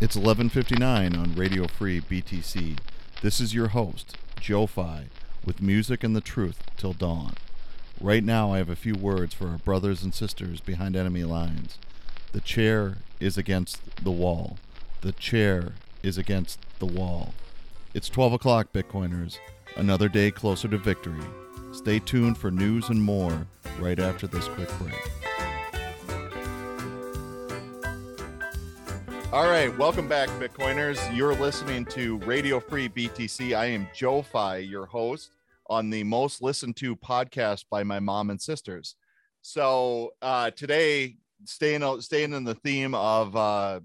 [0.00, 2.76] It's 11:59 on Radio Free BTC.
[3.20, 5.06] This is your host, Joe Fi,
[5.44, 7.34] with music and the truth till dawn.
[8.00, 11.78] Right now, I have a few words for our brothers and sisters behind enemy lines.
[12.30, 14.58] The chair is against the wall.
[15.00, 15.72] The chair
[16.04, 17.34] is against the wall.
[17.92, 19.38] It's 12 o'clock, Bitcoiners.
[19.76, 21.26] Another day closer to victory.
[21.72, 23.48] Stay tuned for news and more
[23.80, 25.27] right after this quick break.
[29.30, 30.98] All right, welcome back, Bitcoiners.
[31.14, 33.54] You're listening to Radio Free BTC.
[33.54, 35.32] I am Joe Fi, your host
[35.68, 38.94] on the most listened to podcast by my mom and sisters.
[39.42, 43.80] So uh, today, staying out, staying in the theme of uh,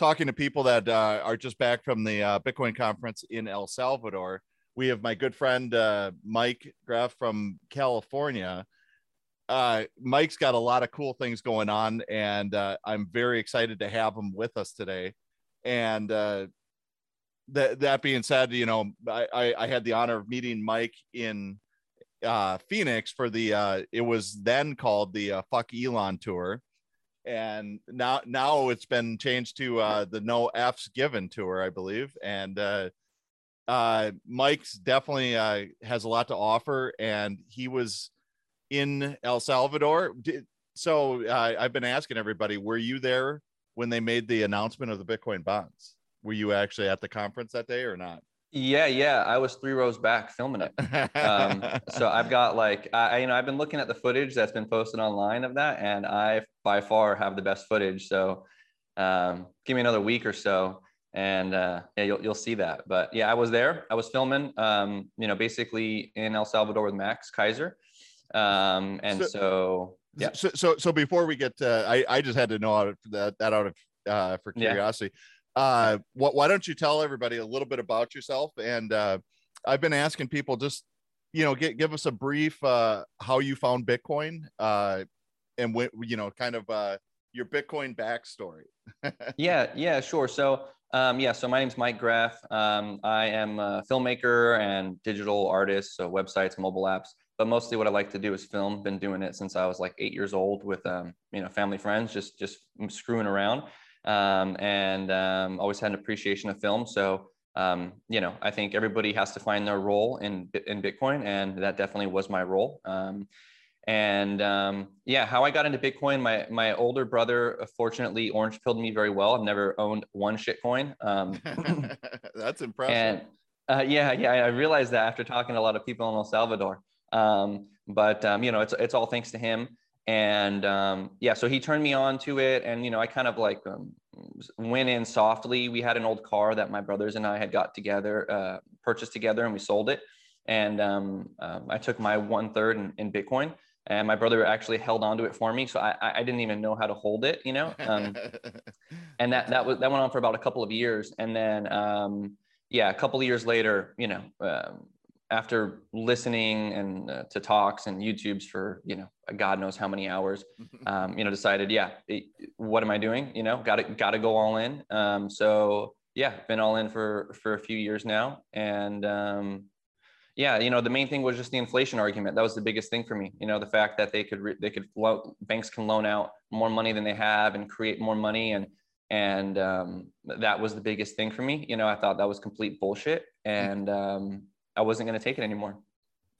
[0.00, 3.68] talking to people that uh, are just back from the uh, Bitcoin conference in El
[3.68, 4.42] Salvador,
[4.74, 8.66] we have my good friend uh, Mike Graff from California
[9.50, 13.80] uh, Mike's got a lot of cool things going on, and uh, I'm very excited
[13.80, 15.12] to have him with us today.
[15.64, 16.46] And uh,
[17.48, 20.94] that that being said, you know, I, I, I had the honor of meeting Mike
[21.12, 21.58] in
[22.24, 26.62] uh, Phoenix for the uh, it was then called the uh, Fuck Elon tour,
[27.24, 29.78] and now now it's been changed to
[30.10, 32.58] the No F's Given tour, I believe, and.
[34.26, 35.34] Mike's definitely
[35.84, 38.10] has a lot to offer, and he was
[38.70, 40.14] in El Salvador.
[40.74, 43.42] So uh, I've been asking everybody, were you there
[43.74, 45.96] when they made the announcement of the Bitcoin bonds?
[46.22, 48.22] Were you actually at the conference that day or not?
[48.52, 50.72] Yeah, yeah, I was three rows back filming it.
[51.16, 54.50] Um, so I've got like, I, you know, I've been looking at the footage that's
[54.50, 58.08] been posted online of that, and I by far have the best footage.
[58.08, 58.44] So
[58.96, 60.80] um, give me another week or so,
[61.14, 62.82] and uh, yeah, you'll you'll see that.
[62.88, 63.86] But yeah, I was there.
[63.88, 67.72] I was filming, um, you know, basically in El Salvador with Max Keiser.
[68.34, 70.30] Um, and so, so, yeah.
[70.32, 72.98] So, so, so before we get, to, I, I just had to know out of
[73.10, 73.74] that, that out of,
[74.08, 75.12] uh, for curiosity,
[75.56, 75.62] yeah.
[75.62, 78.52] uh, what, why don't you tell everybody a little bit about yourself?
[78.58, 79.18] And, uh,
[79.66, 80.84] I've been asking people just,
[81.32, 85.04] you know, get, give us a brief, uh, how you found Bitcoin, uh,
[85.58, 86.98] and when, you know, kind of, uh,
[87.32, 88.64] your Bitcoin backstory.
[89.36, 90.26] yeah, yeah, sure.
[90.26, 92.36] So, um, yeah, so my name's Mike Graff.
[92.50, 97.10] Um, I am a filmmaker and digital artist, so websites, mobile apps
[97.40, 98.82] but mostly what I like to do is film.
[98.82, 101.78] Been doing it since I was like eight years old with um, you know family
[101.78, 102.58] friends, just just
[102.88, 103.62] screwing around,
[104.04, 106.86] um, and um, always had an appreciation of film.
[106.86, 111.24] So um, you know, I think everybody has to find their role in in Bitcoin,
[111.24, 112.82] and that definitely was my role.
[112.84, 113.26] Um,
[113.86, 118.78] and um, yeah, how I got into Bitcoin, my my older brother fortunately orange pilled
[118.78, 119.34] me very well.
[119.34, 120.94] I've never owned one shitcoin.
[122.34, 122.94] That's impressive.
[122.94, 123.22] And
[123.66, 126.24] uh, yeah, yeah, I realized that after talking to a lot of people in El
[126.24, 126.82] Salvador.
[127.12, 129.68] Um, but um, you know, it's it's all thanks to him.
[130.06, 133.28] And um, yeah, so he turned me on to it, and you know, I kind
[133.28, 133.92] of like um,
[134.58, 135.68] went in softly.
[135.68, 139.12] We had an old car that my brothers and I had got together, uh, purchased
[139.12, 140.00] together, and we sold it.
[140.46, 143.52] And um, um, I took my one third in, in, Bitcoin,
[143.86, 145.66] and my brother actually held onto it for me.
[145.66, 147.74] So I, I didn't even know how to hold it, you know.
[147.78, 148.16] Um,
[149.18, 151.70] and that that was that went on for about a couple of years, and then
[151.72, 152.36] um,
[152.70, 154.86] yeah, a couple of years later, you know, um,
[155.30, 160.08] after listening and uh, to talks and YouTubes for you know God knows how many
[160.08, 160.44] hours,
[160.86, 162.24] um, you know, decided yeah, it,
[162.56, 163.34] what am I doing?
[163.34, 164.82] You know, got to got to go all in.
[164.90, 169.64] Um, so yeah, been all in for for a few years now, and um,
[170.36, 172.34] yeah, you know, the main thing was just the inflation argument.
[172.34, 173.32] That was the biggest thing for me.
[173.40, 176.32] You know, the fact that they could re- they could lo- banks can loan out
[176.50, 178.66] more money than they have and create more money and
[179.10, 181.66] and um, that was the biggest thing for me.
[181.68, 184.42] You know, I thought that was complete bullshit, and um,
[184.80, 185.76] I wasn't going to take it anymore.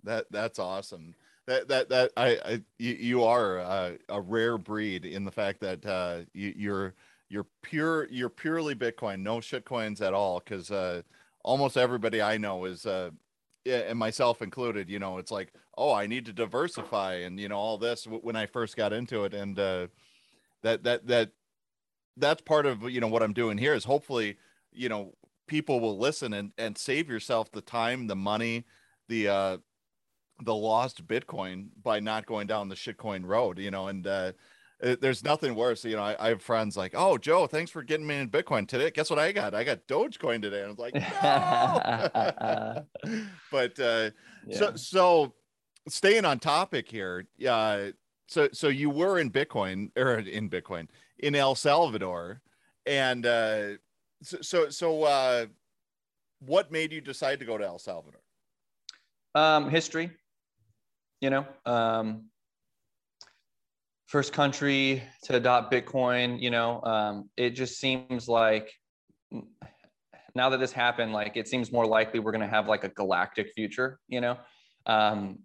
[0.04, 1.14] That that's awesome.
[1.46, 5.60] That that that I, I you, you are a, a, rare breed in the fact
[5.60, 6.94] that uh, you, you're
[7.28, 10.40] you're pure you're purely Bitcoin, no shit coins at all.
[10.40, 11.02] Because uh,
[11.44, 13.10] almost everybody I know is uh,
[13.66, 17.58] and myself included, you know, it's like, oh, I need to diversify, and you know,
[17.58, 19.88] all this when I first got into it, and uh,
[20.62, 21.32] that that that
[22.16, 24.38] that's part of you know what I'm doing here is hopefully,
[24.72, 25.12] you know,
[25.50, 28.64] people will listen and and save yourself the time, the money,
[29.08, 29.58] the uh
[30.42, 34.32] the lost Bitcoin by not going down the shitcoin road, you know, and uh
[34.80, 35.84] there's nothing worse.
[35.84, 38.66] You know, I, I, have friends like, "Oh, Joe, thanks for getting me in Bitcoin
[38.66, 38.90] today.
[38.90, 39.54] Guess what I got?
[39.54, 40.94] I got Dogecoin today." And I was like,
[43.04, 44.10] "No." but uh,
[44.46, 44.56] yeah.
[44.56, 45.34] so so
[45.86, 47.88] staying on topic here, uh,
[48.26, 50.88] so so you were in Bitcoin or in Bitcoin
[51.18, 52.40] in El Salvador,
[52.86, 53.72] and uh,
[54.22, 55.46] so so, so uh,
[56.40, 58.20] what made you decide to go to El Salvador?
[59.34, 60.10] Um, history,
[61.20, 62.24] you know, um,
[64.06, 66.40] first country to adopt Bitcoin.
[66.40, 68.72] You know, um, it just seems like
[70.34, 72.88] now that this happened, like it seems more likely we're going to have like a
[72.88, 74.00] galactic future.
[74.08, 74.38] You know,
[74.86, 75.38] um,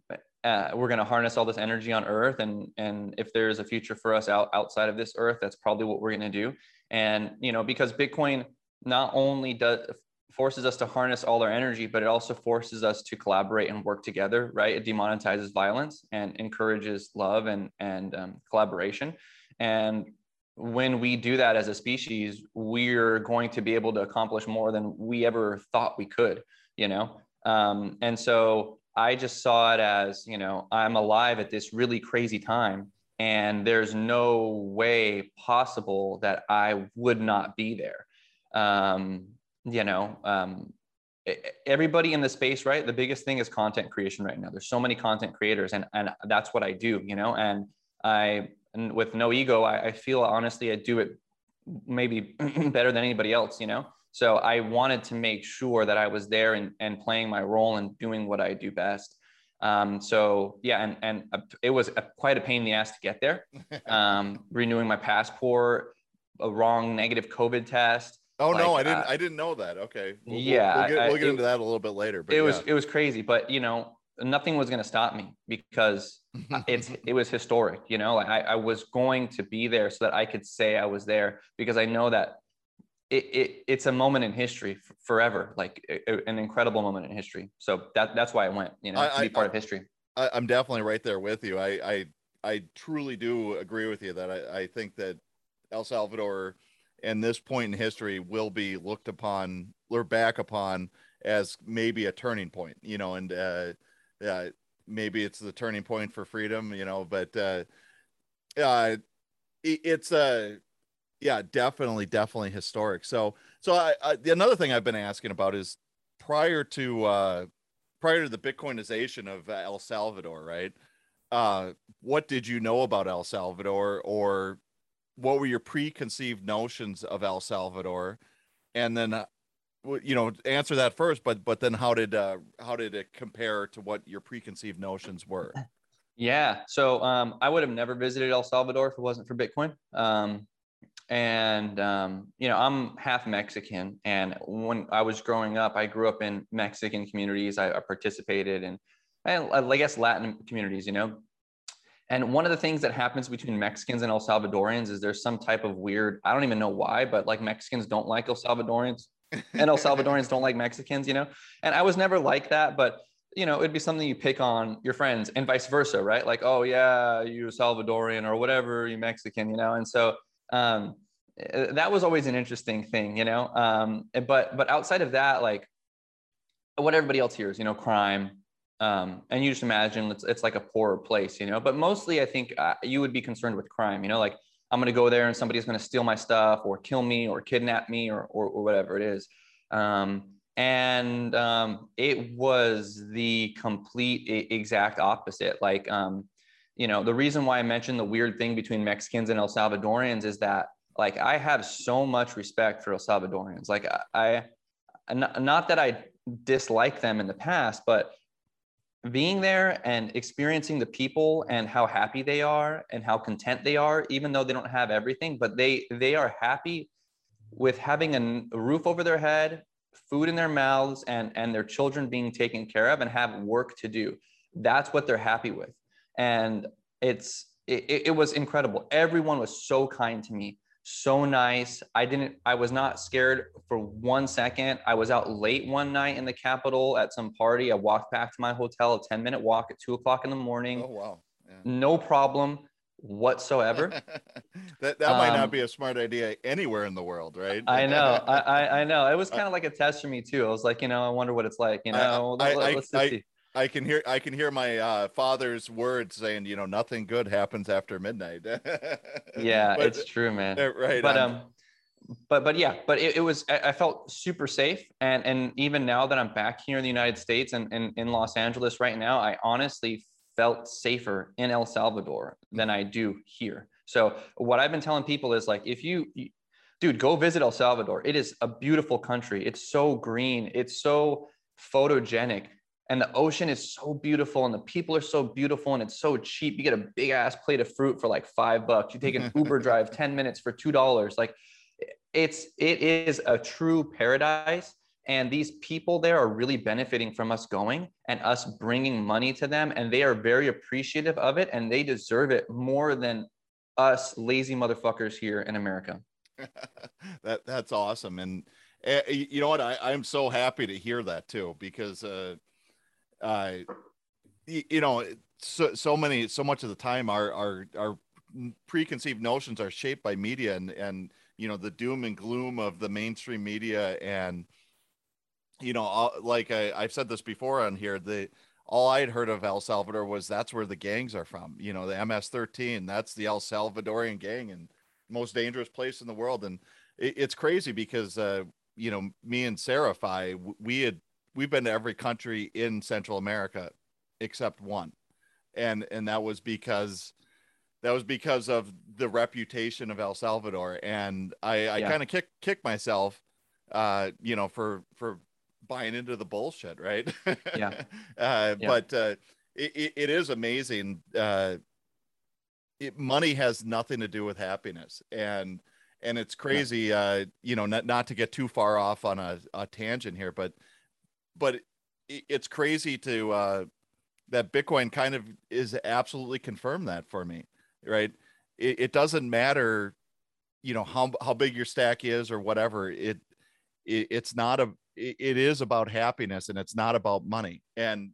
[0.43, 3.63] uh, we're going to harness all this energy on Earth, and and if there's a
[3.63, 6.53] future for us out outside of this Earth, that's probably what we're going to do.
[6.89, 8.45] And you know, because Bitcoin
[8.83, 9.87] not only does
[10.35, 13.85] forces us to harness all our energy, but it also forces us to collaborate and
[13.85, 14.75] work together, right?
[14.75, 19.13] It demonetizes violence and encourages love and, and um, collaboration.
[19.59, 20.11] And
[20.55, 24.73] when we do that as a species, we're going to be able to accomplish more
[24.73, 26.43] than we ever thought we could,
[26.75, 27.21] you know?
[27.45, 31.99] Um, and so I just saw it as, you know, I'm alive at this really
[31.99, 32.91] crazy time.
[33.19, 38.04] And there's no way possible that I would not be there.
[38.55, 39.27] Um,
[39.65, 40.71] you know um,
[41.65, 42.85] everybody in the space right?
[42.85, 44.49] The biggest thing is content creation right now.
[44.49, 47.35] There's so many content creators and and that's what i do you know?
[47.35, 47.67] And
[48.03, 51.17] i and with no ego I, I feel honestly i do it
[51.87, 52.21] maybe
[52.77, 53.87] better than anybody else you know?
[54.11, 57.77] So i wanted to make sure that i was there and, and playing my role
[57.77, 59.17] and doing what i do best.
[59.61, 61.23] Um, so yeah and and
[61.63, 63.45] it was a, quite a pain in the ass to get there.
[63.87, 65.95] Um, renewing my passport
[66.39, 68.97] a wrong negative covid test Oh like, no, I didn't.
[68.97, 69.77] Uh, I didn't know that.
[69.77, 70.15] Okay.
[70.25, 72.21] We'll, yeah, we'll, get, we'll get into that a little bit later.
[72.23, 75.33] But it was it was crazy, but you know, nothing was going to stop me
[75.47, 76.19] because
[76.67, 77.81] it's it was historic.
[77.87, 80.77] You know, like I, I was going to be there so that I could say
[80.77, 82.35] I was there because I know that
[83.09, 87.51] it, it it's a moment in history forever, like it, an incredible moment in history.
[87.59, 88.73] So that that's why I went.
[88.81, 89.81] You know, I, to be part I, of history.
[90.17, 91.57] I, I'm definitely right there with you.
[91.57, 92.05] I I
[92.43, 95.17] I truly do agree with you that I, I think that
[95.71, 96.57] El Salvador
[97.05, 100.89] and this point in history will be looked upon or back upon
[101.23, 103.73] as maybe a turning point, you know, and uh,
[104.25, 104.47] uh,
[104.87, 107.63] maybe it's the turning point for freedom, you know, but uh,
[108.57, 108.97] uh,
[109.63, 110.55] it's a uh,
[111.21, 113.05] yeah, definitely, definitely historic.
[113.05, 115.77] So, so I, I, another thing I've been asking about is
[116.19, 117.45] prior to uh,
[118.01, 120.73] prior to the Bitcoinization of El Salvador, right?
[121.31, 121.71] Uh,
[122.01, 124.59] what did you know about El Salvador, or
[125.15, 128.19] what were your preconceived notions of El Salvador,
[128.73, 129.25] and then uh,
[130.03, 131.23] you know answer that first.
[131.23, 135.27] But but then how did uh, how did it compare to what your preconceived notions
[135.27, 135.53] were?
[136.17, 139.73] Yeah, so um, I would have never visited El Salvador if it wasn't for Bitcoin.
[139.93, 140.47] Um,
[141.09, 146.07] and um, you know i'm half mexican and when i was growing up i grew
[146.07, 148.79] up in mexican communities i, I participated in
[149.25, 151.17] i guess latin communities you know
[152.09, 155.39] and one of the things that happens between Mexicans and El Salvadorians is there's some
[155.39, 159.07] type of weird, I don't even know why, but like Mexicans don't like El Salvadorians
[159.31, 161.27] and El Salvadorians don't like Mexicans, you know?
[161.63, 162.99] And I was never like that, but
[163.35, 166.25] you know, it'd be something you pick on your friends and vice versa, right?
[166.25, 169.73] Like, oh yeah, you Salvadorian or whatever, you Mexican, you know?
[169.73, 170.15] And so
[170.53, 170.95] um,
[171.39, 173.47] eh, that was always an interesting thing, you know?
[173.47, 175.67] Um, but, but outside of that, like
[176.75, 178.43] what everybody else hears, you know, crime,
[178.79, 181.59] um, and you just imagine it's, it's like a poorer place, you know.
[181.59, 184.35] But mostly, I think uh, you would be concerned with crime, you know, like
[184.71, 187.27] I'm going to go there and somebody's going to steal my stuff or kill me
[187.27, 189.27] or kidnap me or or, or whatever it is.
[189.71, 195.61] Um, and um, it was the complete exact opposite.
[195.61, 196.25] Like, um,
[196.75, 200.23] you know, the reason why I mentioned the weird thing between Mexicans and El Salvadorians
[200.23, 200.67] is that,
[200.97, 203.67] like, I have so much respect for El Salvadorians.
[203.67, 204.43] Like, I,
[205.09, 206.05] I not that I
[206.43, 208.11] dislike them in the past, but
[209.11, 213.77] being there and experiencing the people and how happy they are and how content they
[213.77, 216.89] are even though they don't have everything but they they are happy
[217.51, 219.63] with having a, roof over their head
[220.09, 223.77] food in their mouths and and their children being taken care of and have work
[223.77, 224.17] to do.
[224.53, 225.71] That's what they're happy with.
[226.17, 226.67] And
[227.01, 228.87] it's it, it was incredible.
[228.91, 231.81] Everyone was so kind to me so nice.
[231.95, 234.79] I didn't, I was not scared for one second.
[234.85, 237.71] I was out late one night in the capital at some party.
[237.71, 240.35] I walked back to my hotel, a 10 minute walk at two o'clock in the
[240.35, 240.83] morning.
[240.85, 241.21] Oh, wow.
[241.47, 241.55] Yeah.
[241.63, 242.59] No problem
[242.97, 243.89] whatsoever.
[244.79, 247.63] that that might um, not be a smart idea anywhere in the world, right?
[247.65, 248.23] I know.
[248.27, 249.07] I, I, I know.
[249.07, 250.45] It was kind of like a test for me too.
[250.45, 252.89] I was like, you know, I wonder what it's like, you know, I, let, us
[252.89, 253.23] see.
[253.55, 257.27] I can hear I can hear my uh, father's words saying, you know, nothing good
[257.27, 258.41] happens after midnight.
[259.37, 260.57] yeah, but, it's true, man.
[260.77, 261.01] Right.
[261.01, 261.41] But um,
[262.29, 266.05] but but yeah, but it, it was I, felt super safe, and and even now
[266.07, 269.19] that I'm back here in the United States and, and in Los Angeles right now,
[269.19, 273.67] I honestly felt safer in El Salvador than I do here.
[273.85, 276.07] So what I've been telling people is like, if you,
[276.81, 278.01] dude, go visit El Salvador.
[278.03, 279.45] It is a beautiful country.
[279.45, 280.51] It's so green.
[280.53, 281.29] It's so
[281.73, 282.47] photogenic
[282.89, 286.17] and the ocean is so beautiful and the people are so beautiful and it's so
[286.17, 286.57] cheap.
[286.57, 288.93] You get a big ass plate of fruit for like five bucks.
[288.93, 291.15] You take an uber drive 10 minutes for two dollars.
[291.17, 291.35] Like
[292.13, 294.73] it's it is a true paradise
[295.07, 299.47] and these people there are really benefiting from us going and us bringing money to
[299.47, 303.27] them and they are very appreciative of it and they deserve it more than
[303.77, 305.99] us lazy motherfuckers here in america.
[307.23, 308.19] That that's awesome.
[308.19, 308.43] And
[308.85, 309.61] uh, you know what?
[309.61, 312.35] I, i'm so happy to hear that too because uh
[313.25, 313.53] uh
[314.47, 315.03] you, know
[315.39, 317.97] so so many so much of the time our our our
[318.67, 322.79] preconceived notions are shaped by media and and you know the doom and gloom of
[322.79, 324.45] the mainstream media and
[325.61, 328.29] you know like I, i've said this before on here the
[328.67, 331.73] all i had heard of el salvador was that's where the gangs are from you
[331.73, 334.69] know the ms-13 that's the el salvadorian gang and
[335.09, 336.43] most dangerous place in the world.
[336.43, 336.59] And
[336.97, 338.43] it, it's crazy because uh
[338.75, 339.95] you know me and sarah
[340.59, 340.99] we had
[341.35, 343.71] we've been to every country in central america
[344.19, 344.91] except one
[345.55, 347.13] and and that was because
[347.85, 351.89] that was because of the reputation of El Salvador, and I, I yeah.
[351.89, 353.21] kind of kick kick myself,
[353.71, 355.19] uh, you know, for for
[355.67, 357.07] buying into the bullshit, right?
[357.55, 357.83] Yeah.
[358.17, 358.67] uh, yeah.
[358.67, 359.15] But uh,
[359.53, 361.01] it, it is amazing.
[361.15, 361.57] Uh,
[362.79, 365.61] it, money has nothing to do with happiness, and
[366.01, 366.79] and it's crazy.
[366.79, 366.99] Yeah.
[366.99, 370.31] Uh, you know, not not to get too far off on a, a tangent here,
[370.31, 370.53] but
[371.37, 371.55] but
[372.07, 373.65] it, it's crazy to uh,
[374.29, 377.45] that Bitcoin kind of is absolutely confirmed that for me
[377.85, 378.11] right?
[378.57, 379.93] It, it doesn't matter,
[380.63, 382.89] you know, how how big your stack is or whatever.
[382.89, 383.19] It,
[383.85, 387.61] it it's not a it, it is about happiness and it's not about money.
[387.77, 388.11] And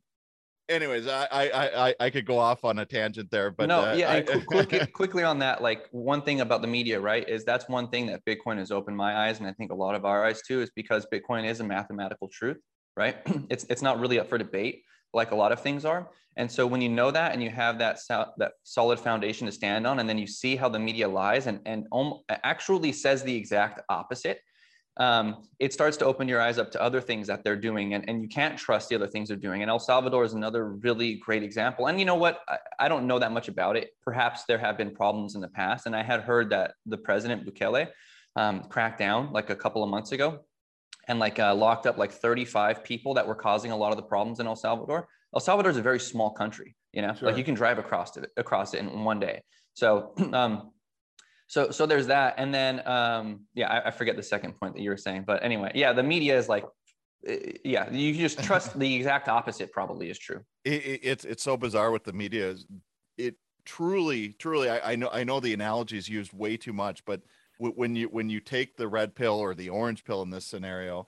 [0.68, 3.94] anyways, I I I, I could go off on a tangent there, but no, uh,
[3.94, 4.12] yeah.
[4.13, 7.90] I, quickly, quickly on that, like one thing about the media, right, is that's one
[7.90, 10.42] thing that Bitcoin has opened my eyes, and I think a lot of our eyes
[10.42, 12.58] too, is because Bitcoin is a mathematical truth,
[12.95, 13.17] right?
[13.50, 14.83] it's it's not really up for debate
[15.13, 16.10] like a lot of things are.
[16.38, 19.51] And so when you know that and you have that so, that solid foundation to
[19.51, 23.21] stand on, and then you see how the media lies and and om- actually says
[23.24, 24.39] the exact opposite,
[24.98, 28.07] um, it starts to open your eyes up to other things that they're doing, and,
[28.10, 29.62] and you can't trust the other things they're doing.
[29.62, 31.88] And El Salvador is another really great example.
[31.88, 32.39] And you know what?
[32.48, 33.91] I, I don't know that much about it.
[34.01, 37.45] Perhaps there have been problems in the past, and I had heard that the president
[37.45, 37.88] Bukele
[38.38, 40.39] um, cracked down like a couple of months ago
[41.12, 44.03] and like uh, locked up like 35 people that were causing a lot of the
[44.03, 45.10] problems in El Salvador.
[45.36, 47.27] El Salvador is a very small country, you know, sure.
[47.27, 49.41] like you can drive across it across it in one day.
[49.74, 50.72] So, um,
[51.48, 54.82] so so there's that, and then um, yeah, I, I forget the second point that
[54.82, 56.63] you were saying, but anyway, yeah, the media is like
[57.27, 61.44] eh, yeah you just trust the exact opposite probably is true it, it, it's it's
[61.44, 62.56] so bizarre with the media
[63.18, 67.06] it truly truly I, I, know i know the analogy is used way too much
[67.06, 67.22] but
[67.70, 71.08] when you when you take the red pill or the orange pill in this scenario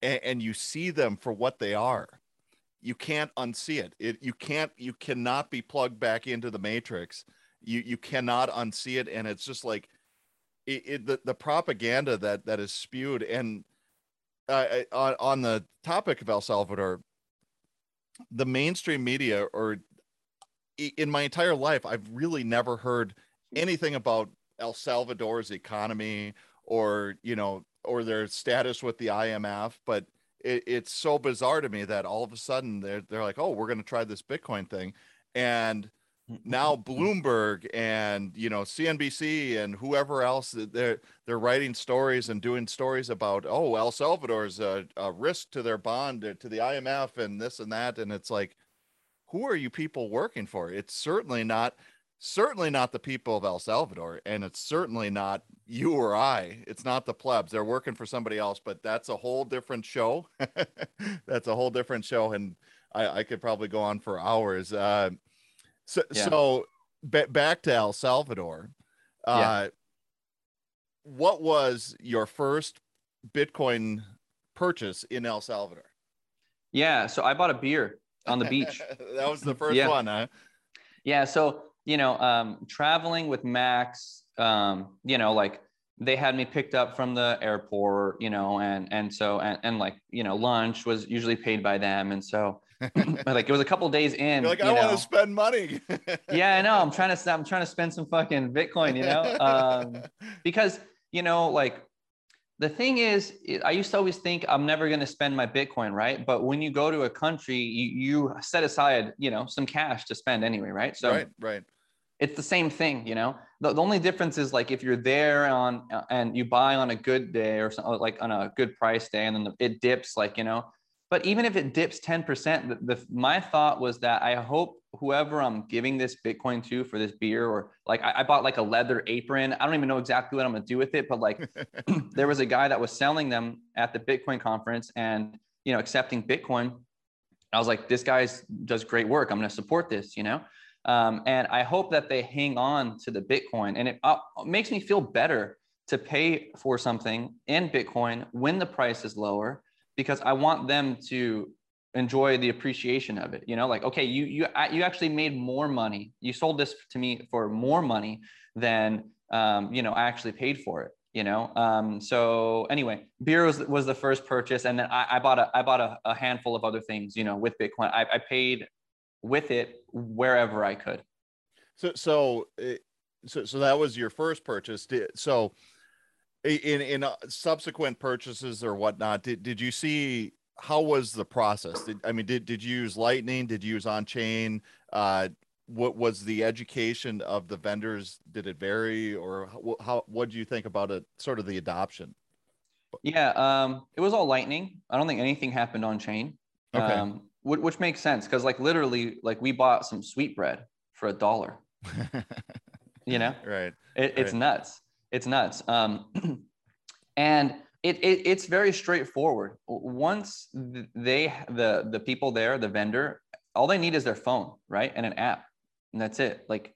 [0.00, 2.08] and, and you see them for what they are
[2.80, 3.94] you can't unsee it.
[3.98, 7.24] it you can't you cannot be plugged back into the matrix
[7.62, 9.88] you you cannot unsee it and it's just like
[10.66, 13.64] it, it the, the propaganda that that is spewed and
[14.48, 17.00] uh, on on the topic of El Salvador
[18.30, 19.78] the mainstream media or
[20.96, 23.14] in my entire life I've really never heard
[23.54, 24.30] anything about
[24.62, 26.32] El Salvador's economy
[26.64, 30.06] or you know or their status with the IMF, but
[30.44, 33.50] it, it's so bizarre to me that all of a sudden they're they're like, oh,
[33.50, 34.94] we're going to try this Bitcoin thing,
[35.34, 35.90] and
[36.44, 42.68] now Bloomberg and you know CNBC and whoever else they're they're writing stories and doing
[42.68, 47.18] stories about oh El Salvador's a, a risk to their bond uh, to the IMF
[47.18, 48.56] and this and that and it's like
[49.32, 50.70] who are you people working for?
[50.70, 51.74] It's certainly not
[52.24, 56.62] certainly not the people of El Salvador, and it's certainly not you or I.
[56.68, 57.50] It's not the plebs.
[57.50, 60.28] They're working for somebody else, but that's a whole different show.
[61.26, 62.54] that's a whole different show, and
[62.94, 64.72] I, I could probably go on for hours.
[64.72, 65.10] Uh,
[65.84, 66.24] so, yeah.
[66.24, 66.66] so
[67.10, 68.70] b- back to El Salvador.
[69.26, 69.68] Uh, yeah.
[71.02, 72.78] What was your first
[73.32, 74.04] Bitcoin
[74.54, 75.90] purchase in El Salvador?
[76.70, 77.98] Yeah, so I bought a beer
[78.28, 78.80] on the beach.
[79.16, 79.88] that was the first yeah.
[79.88, 80.28] one, huh?
[81.02, 85.60] Yeah, so you know, um, traveling with Max, um, you know, like
[85.98, 89.78] they had me picked up from the airport, you know, and and so and, and
[89.78, 92.60] like you know, lunch was usually paid by them, and so
[93.26, 94.42] like it was a couple days in.
[94.42, 95.80] You're like, I want to spend money.
[96.32, 96.74] yeah, I know.
[96.74, 100.02] I'm trying to I'm trying to spend some fucking Bitcoin, you know, um,
[100.44, 100.80] because
[101.12, 101.82] you know, like
[102.58, 103.32] the thing is,
[103.64, 106.24] I used to always think I'm never going to spend my Bitcoin, right?
[106.24, 110.04] But when you go to a country, you, you set aside, you know, some cash
[110.06, 110.96] to spend anyway, right?
[110.96, 111.62] So right, right
[112.22, 115.46] it's the same thing you know the, the only difference is like if you're there
[115.46, 118.76] on uh, and you buy on a good day or something like on a good
[118.78, 120.64] price day and then the, it dips like you know
[121.12, 125.42] but even if it dips 10%, the, the, my thought was that I hope whoever
[125.42, 128.62] I'm giving this Bitcoin to for this beer, or like I, I bought like a
[128.62, 129.52] leather apron.
[129.52, 131.50] I don't even know exactly what I'm gonna do with it, but like
[132.12, 135.78] there was a guy that was selling them at the Bitcoin conference and you know
[135.78, 136.78] accepting Bitcoin.
[137.52, 138.26] I was like, this guy
[138.64, 139.30] does great work.
[139.30, 140.40] I'm gonna support this, you know.
[140.86, 144.16] Um, and I hope that they hang on to the Bitcoin, and it uh,
[144.46, 149.62] makes me feel better to pay for something in Bitcoin when the price is lower
[149.96, 151.50] because I want them to
[151.94, 153.44] enjoy the appreciation of it.
[153.46, 156.12] You know, like okay, you you you actually made more money.
[156.20, 158.20] You sold this to me for more money
[158.56, 160.92] than um, you know I actually paid for it.
[161.12, 165.18] You know, um, so anyway, beer was, was the first purchase, and then I, I
[165.18, 167.16] bought a I bought a, a, handful of other things.
[167.16, 168.66] You know, with Bitcoin, I, I paid
[169.20, 171.02] with it wherever I could.
[171.76, 172.76] So so eh,
[173.26, 174.88] so so that was your first purchase.
[175.14, 175.52] So
[176.44, 181.84] in in uh, subsequent purchases or whatnot did, did you see how was the process?
[181.84, 183.46] Did, i mean did, did you use lightning?
[183.46, 185.28] Did you use on chain uh
[185.66, 188.18] what was the education of the vendors?
[188.32, 191.58] Did it vary or how, how what do you think about it sort of the
[191.58, 192.14] adoption?
[193.02, 194.80] Yeah um it was all lightning.
[194.90, 196.36] I don't think anything happened on chain
[196.74, 196.94] okay.
[196.94, 201.08] um which, which makes sense because like literally like we bought some sweet bread for
[201.08, 201.58] a dollar.
[203.04, 203.34] You know?
[203.44, 204.38] Right it, it's right.
[204.38, 204.81] nuts
[205.12, 205.62] it's nuts.
[205.68, 206.06] Um,
[207.16, 209.56] and it, it, it's very straightforward.
[209.68, 213.20] Once they the the people there, the vendor,
[213.54, 215.44] all they need is their phone, right, and an app,
[215.92, 216.44] and that's it.
[216.48, 216.74] Like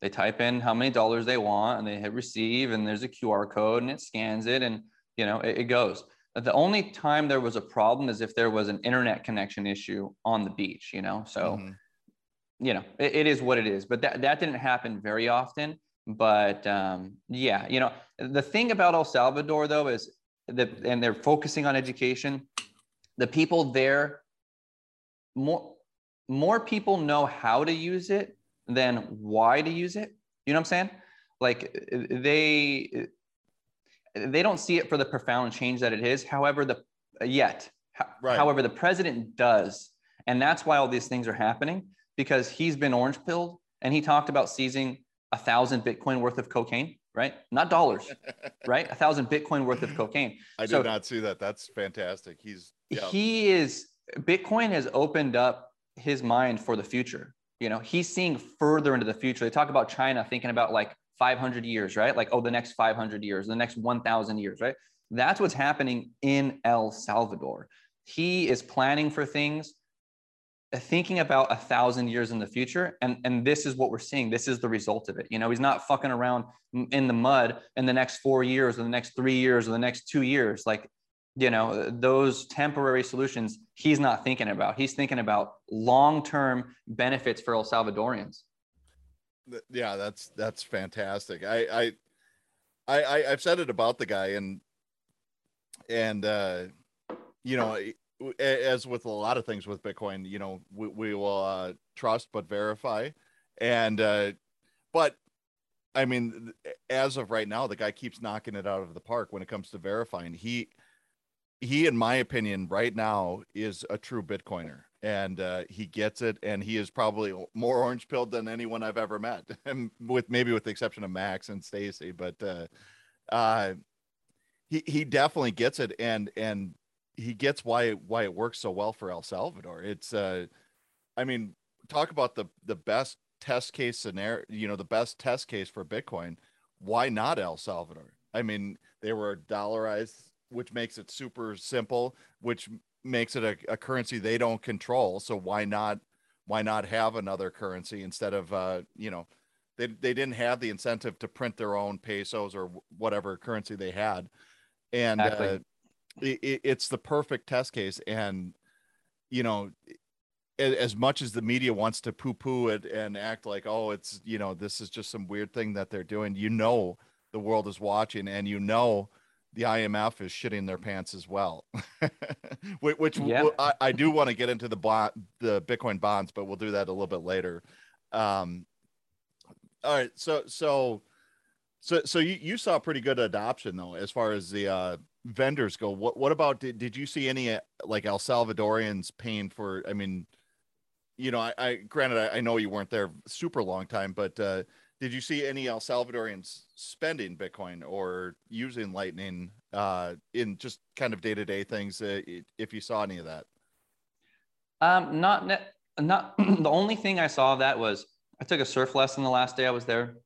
[0.00, 3.08] they type in how many dollars they want, and they hit receive, and there's a
[3.08, 4.82] QR code, and it scans it, and
[5.16, 6.04] you know it, it goes.
[6.36, 10.10] The only time there was a problem is if there was an internet connection issue
[10.24, 11.22] on the beach, you know.
[11.28, 12.66] So, mm-hmm.
[12.66, 13.84] you know, it, it is what it is.
[13.86, 18.94] But that that didn't happen very often but um, yeah, you know, the thing about
[18.94, 20.10] El Salvador though is
[20.48, 22.46] that, and they're focusing on education.
[23.16, 24.20] The people there,
[25.34, 25.74] more
[26.28, 30.14] more people know how to use it than why to use it.
[30.46, 30.90] You know what I'm saying?
[31.40, 33.08] Like they
[34.14, 36.22] they don't see it for the profound change that it is.
[36.22, 36.84] However, the
[37.24, 37.70] yet,
[38.22, 38.36] right.
[38.36, 39.90] however, the president does,
[40.26, 44.00] and that's why all these things are happening because he's been orange pilled and he
[44.00, 44.98] talked about seizing
[45.34, 47.34] a thousand Bitcoin worth of cocaine, right?
[47.50, 48.10] Not dollars,
[48.66, 48.88] right?
[48.90, 50.38] A thousand Bitcoin worth of cocaine.
[50.58, 51.40] I so did not see that.
[51.40, 52.38] That's fantastic.
[52.40, 53.04] He's yeah.
[53.06, 53.88] he is
[54.20, 57.34] Bitcoin has opened up his mind for the future.
[57.58, 59.44] You know, he's seeing further into the future.
[59.44, 62.16] They talk about China thinking about like 500 years, right?
[62.16, 64.74] Like, oh, the next 500 years, the next 1,000 years, right?
[65.10, 67.68] That's what's happening in El Salvador.
[68.04, 69.74] He is planning for things
[70.78, 74.30] thinking about a thousand years in the future and and this is what we're seeing.
[74.30, 75.26] This is the result of it.
[75.30, 76.44] You know he's not fucking around
[76.90, 79.78] in the mud in the next four years or the next three years or the
[79.78, 80.64] next two years.
[80.66, 80.88] Like
[81.36, 84.78] you know those temporary solutions he's not thinking about.
[84.78, 88.42] He's thinking about long-term benefits for el salvadorians.
[89.70, 91.44] Yeah that's that's fantastic.
[91.44, 91.92] I
[92.86, 94.60] i i i've said it about the guy and
[95.88, 96.64] and uh
[97.42, 97.78] you know
[98.38, 102.28] as with a lot of things with Bitcoin, you know, we, we will uh, trust
[102.32, 103.10] but verify.
[103.58, 104.32] And, uh,
[104.92, 105.16] but
[105.94, 106.52] I mean,
[106.90, 109.48] as of right now, the guy keeps knocking it out of the park when it
[109.48, 110.34] comes to verifying.
[110.34, 110.68] He,
[111.60, 116.38] he, in my opinion, right now is a true Bitcoiner and uh, he gets it.
[116.42, 120.50] And he is probably more orange pilled than anyone I've ever met, and with maybe
[120.50, 122.10] with the exception of Max and Stacy.
[122.10, 122.66] But uh,
[123.30, 123.74] uh,
[124.70, 125.92] he he definitely gets it.
[125.98, 126.74] And and
[127.16, 129.82] he gets why why it works so well for El Salvador.
[129.82, 130.46] It's uh
[131.16, 131.54] I mean,
[131.88, 135.84] talk about the the best test case scenario, you know, the best test case for
[135.84, 136.36] Bitcoin.
[136.78, 138.14] Why not El Salvador?
[138.32, 142.68] I mean, they were dollarized, which makes it super simple, which
[143.04, 145.20] makes it a, a currency they don't control.
[145.20, 146.00] So why not
[146.46, 149.26] why not have another currency instead of uh, you know,
[149.76, 153.90] they they didn't have the incentive to print their own pesos or whatever currency they
[153.90, 154.28] had.
[154.92, 155.48] And exactly.
[155.48, 155.58] uh,
[156.20, 158.00] it, it's the perfect test case.
[158.06, 158.54] And
[159.30, 159.70] you know
[160.58, 164.38] as much as the media wants to poo-poo it and act like oh it's you
[164.38, 166.96] know this is just some weird thing that they're doing you know
[167.32, 169.08] the world is watching and you know
[169.54, 171.64] the IMF is shitting their pants as well.
[172.80, 173.44] Which yeah.
[173.56, 176.72] I, I, do want to get into the bond the Bitcoin bonds but we'll do
[176.72, 177.62] that a little bit later.
[178.12, 178.66] Um
[179.82, 181.02] all right so so
[181.80, 185.76] so so you, you saw pretty good adoption though as far as the uh vendors
[185.76, 189.82] go, what what about did, did you see any uh, like El Salvadorians paying for?
[189.88, 190.26] I mean,
[191.16, 194.38] you know, I, I granted I, I, know you weren't there super long time, but
[194.38, 194.64] uh,
[195.00, 201.12] did you see any El Salvadorians spending Bitcoin or using Lightning uh, in just kind
[201.14, 202.00] of day to day things?
[202.00, 202.20] Uh,
[202.58, 203.44] if you saw any of that.
[204.80, 205.66] Um, not ne-
[206.00, 208.06] not the only thing I saw of that was
[208.40, 210.16] I took a surf lesson the last day I was there,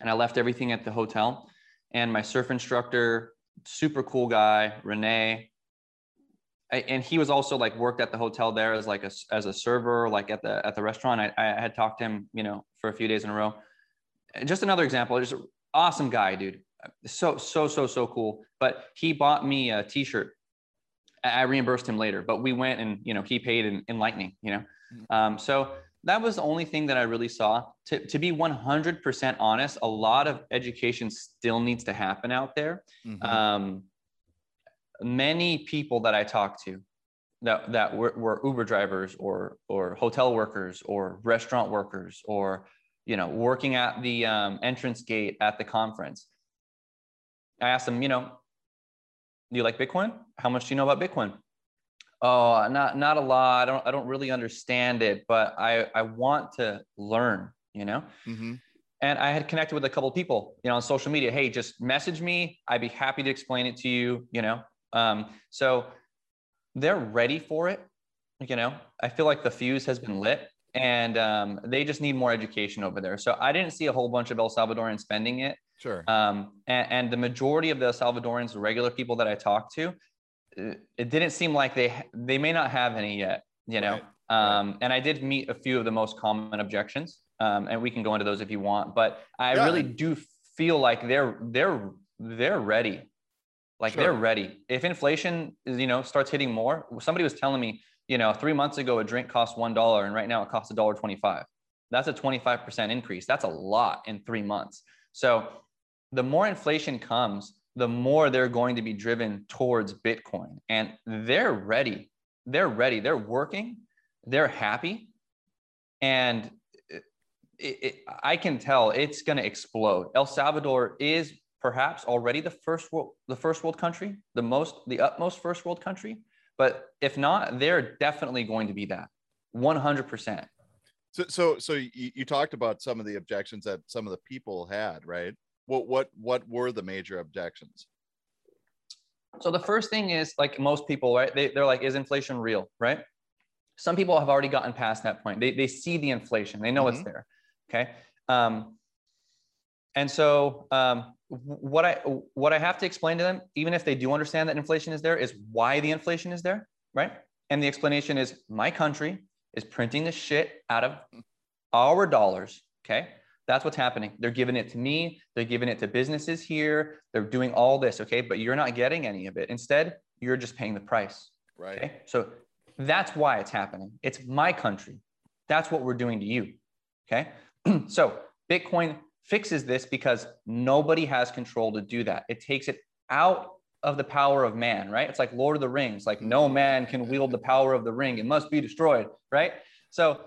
[0.00, 1.48] and I left everything at the hotel.
[1.92, 3.32] And my surf instructor,
[3.64, 5.50] super cool guy, Renee,
[6.72, 9.52] and he was also like worked at the hotel there as like a as a
[9.52, 11.20] server, like at the at the restaurant.
[11.20, 13.54] I, I had talked to him, you know, for a few days in a row.
[14.44, 15.34] Just another example, just
[15.74, 16.60] awesome guy, dude.
[17.06, 18.44] So so so so cool.
[18.58, 20.32] But he bought me a T-shirt.
[21.22, 24.34] I reimbursed him later, but we went and you know he paid in, in Lightning,
[24.40, 24.64] you know.
[25.10, 25.14] Mm.
[25.14, 27.64] Um, so that was the only thing that I really saw.
[27.86, 32.82] To, to be 100% honest, a lot of education still needs to happen out there.
[33.06, 33.22] Mm-hmm.
[33.22, 33.82] Um,
[35.00, 36.80] many people that I talked to
[37.42, 42.66] that, that were, were Uber drivers or, or hotel workers or restaurant workers or,
[43.06, 46.26] you know, working at the um, entrance gate at the conference.
[47.60, 48.22] I asked them, you know,
[49.52, 50.12] do you like Bitcoin?
[50.38, 51.34] How much do you know about Bitcoin?
[52.22, 53.68] Oh, not not a lot.
[53.68, 57.50] I don't I don't really understand it, but I I want to learn.
[57.74, 58.04] You know.
[58.26, 58.54] Mm-hmm.
[59.00, 61.32] And I had connected with a couple of people, you know, on social media.
[61.32, 62.60] Hey, just message me.
[62.68, 64.28] I'd be happy to explain it to you.
[64.30, 64.60] You know.
[64.92, 65.86] Um, so
[66.76, 67.80] they're ready for it.
[68.40, 72.14] You know, I feel like the fuse has been lit, and um, they just need
[72.14, 73.18] more education over there.
[73.18, 75.56] So I didn't see a whole bunch of El Salvadorans spending it.
[75.78, 76.04] Sure.
[76.06, 79.92] Um, and, and, the majority of the Salvadorans, regular people that I talked to,
[80.56, 84.58] it didn't seem like they they may not have any yet you know right.
[84.58, 87.90] Um, and i did meet a few of the most common objections um, and we
[87.90, 89.64] can go into those if you want but i yeah.
[89.64, 90.16] really do
[90.56, 93.00] feel like they're they're they're ready
[93.80, 94.02] like sure.
[94.02, 98.18] they're ready if inflation is you know starts hitting more somebody was telling me you
[98.18, 100.74] know three months ago a drink cost one dollar and right now it costs a
[100.74, 101.44] dollar 25
[101.90, 105.48] that's a 25% increase that's a lot in three months so
[106.12, 110.58] the more inflation comes the more they're going to be driven towards Bitcoin.
[110.68, 112.10] And they're ready.
[112.46, 113.00] They're ready.
[113.00, 113.78] They're working.
[114.24, 115.08] They're happy.
[116.00, 116.50] And
[117.58, 120.08] it, it, I can tell it's going to explode.
[120.14, 125.00] El Salvador is perhaps already the first world, the first world country, the most, the
[125.00, 126.18] utmost first world country.
[126.58, 129.08] But if not, they're definitely going to be that
[129.56, 130.46] 100%.
[131.12, 134.18] So, so, so you, you talked about some of the objections that some of the
[134.26, 135.34] people had, right?
[135.66, 137.86] What what what were the major objections?
[139.40, 142.68] So the first thing is like most people right they, they're like is inflation real
[142.78, 143.00] right?
[143.76, 145.40] Some people have already gotten past that point.
[145.40, 146.60] They, they see the inflation.
[146.60, 146.96] They know mm-hmm.
[146.96, 147.26] it's there
[147.72, 147.90] okay?
[148.28, 148.76] Um,
[149.94, 151.94] and so um, what i
[152.34, 155.00] what i have to explain to them even if they do understand that inflation is
[155.00, 157.12] there is why the inflation is there right?
[157.48, 159.18] And the explanation is my country
[159.54, 160.96] is printing the shit out of
[161.72, 163.08] our dollars okay
[163.48, 164.12] that's what's happening.
[164.18, 165.20] They're giving it to me.
[165.34, 167.00] They're giving it to businesses here.
[167.12, 168.00] They're doing all this.
[168.00, 168.20] Okay.
[168.20, 169.50] But you're not getting any of it.
[169.50, 171.30] Instead, you're just paying the price.
[171.58, 171.78] Right.
[171.78, 171.92] Okay?
[172.06, 172.30] So
[172.78, 173.92] that's why it's happening.
[174.02, 174.98] It's my country.
[175.48, 176.54] That's what we're doing to you.
[177.10, 177.28] Okay.
[177.88, 178.18] so
[178.50, 182.24] Bitcoin fixes this because nobody has control to do that.
[182.28, 182.78] It takes it
[183.10, 183.50] out
[183.82, 185.08] of the power of man, right?
[185.08, 186.54] It's like Lord of the Rings, like no mm-hmm.
[186.54, 188.18] man can wield the power of the ring.
[188.18, 189.54] It must be destroyed, right?
[189.90, 190.20] So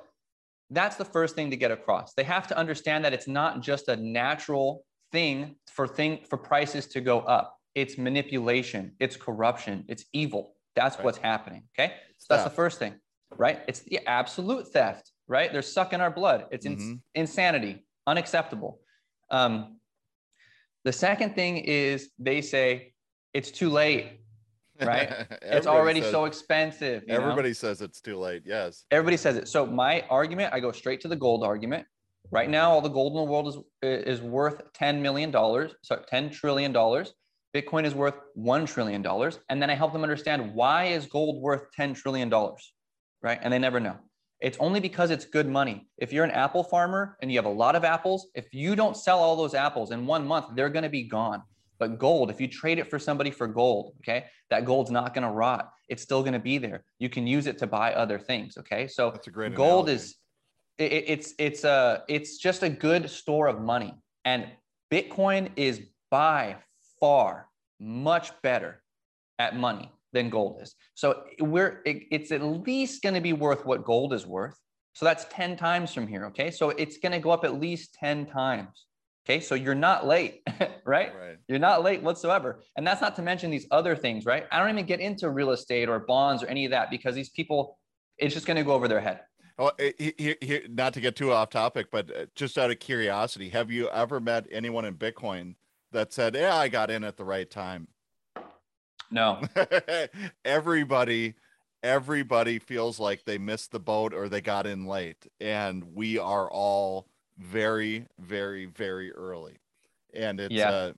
[0.70, 2.14] that's the first thing to get across.
[2.14, 6.88] They have to understand that it's not just a natural thing for thing for prices
[6.88, 7.58] to go up.
[7.76, 10.56] It's manipulation, it's corruption, it's evil.
[10.76, 11.06] That's right.
[11.06, 11.64] what's happening.
[11.78, 11.94] Okay.
[12.18, 12.96] So that's the first thing,
[13.38, 13.62] right?
[13.68, 15.52] It's the absolute theft, right?
[15.52, 16.46] They're sucking our blood.
[16.52, 16.82] It's mm-hmm.
[16.82, 18.80] ins- insanity, unacceptable.
[19.30, 19.80] Um,
[20.84, 22.94] the second thing is they say
[23.34, 24.22] it's too late
[24.82, 25.28] right?
[25.42, 27.04] it's already says, so expensive.
[27.08, 27.54] everybody know?
[27.54, 28.44] says it's too late.
[28.46, 28.86] Yes.
[28.92, 29.48] Everybody says it.
[29.48, 31.86] So my argument, I go straight to the gold argument.
[32.32, 35.76] Right now, all the gold in the world is is worth ten million dollars.
[35.84, 37.14] So ten trillion dollars.
[37.56, 41.42] Bitcoin is worth one trillion dollars, and then I help them understand why is gold
[41.42, 42.74] worth ten trillion dollars,
[43.22, 43.40] right?
[43.42, 43.96] And they never know.
[44.42, 45.88] It's only because it's good money.
[45.98, 48.98] If you're an apple farmer and you have a lot of apples, if you don't
[48.98, 51.42] sell all those apples in one month, they're going to be gone.
[51.78, 55.24] But gold, if you trade it for somebody for gold, okay, that gold's not going
[55.24, 55.72] to rot.
[55.90, 56.84] It's still going to be there.
[57.00, 58.58] You can use it to buy other things.
[58.58, 59.94] Okay, so that's a great gold analogy.
[59.94, 60.16] is
[60.78, 64.48] it, it's it's a it's just a good store of money, and
[64.92, 66.58] Bitcoin is by
[67.00, 67.48] far
[67.80, 68.82] much better
[69.40, 70.76] at money than gold is.
[70.96, 74.60] So we're it, it's at least going to be worth what gold is worth.
[74.94, 76.26] So that's 10 times from here.
[76.28, 76.50] Okay.
[76.50, 78.86] So it's going to go up at least 10 times.
[79.28, 80.44] Okay, so you're not late,
[80.86, 81.12] right?
[81.16, 81.38] right?
[81.48, 82.60] You're not late whatsoever.
[82.78, 84.46] And that's not to mention these other things, right?
[84.52, 87.30] I don't even get into real estate or bonds or any of that because these
[87.30, 87.80] people,
[88.20, 89.22] it's just going to go over their head.
[89.58, 92.80] Oh, he, he, he, not to get too off topic, but uh, just out of
[92.80, 95.56] curiosity, have you ever met anyone in Bitcoin
[95.92, 97.88] that said, "Yeah, I got in at the right time"?
[99.10, 99.42] No.
[100.46, 101.36] Everybody
[101.84, 106.50] everybody feels like they missed the boat or they got in late and we are
[106.50, 107.08] all
[107.38, 109.58] very very very early
[110.14, 110.70] and it's Yeah.
[110.70, 110.94] uh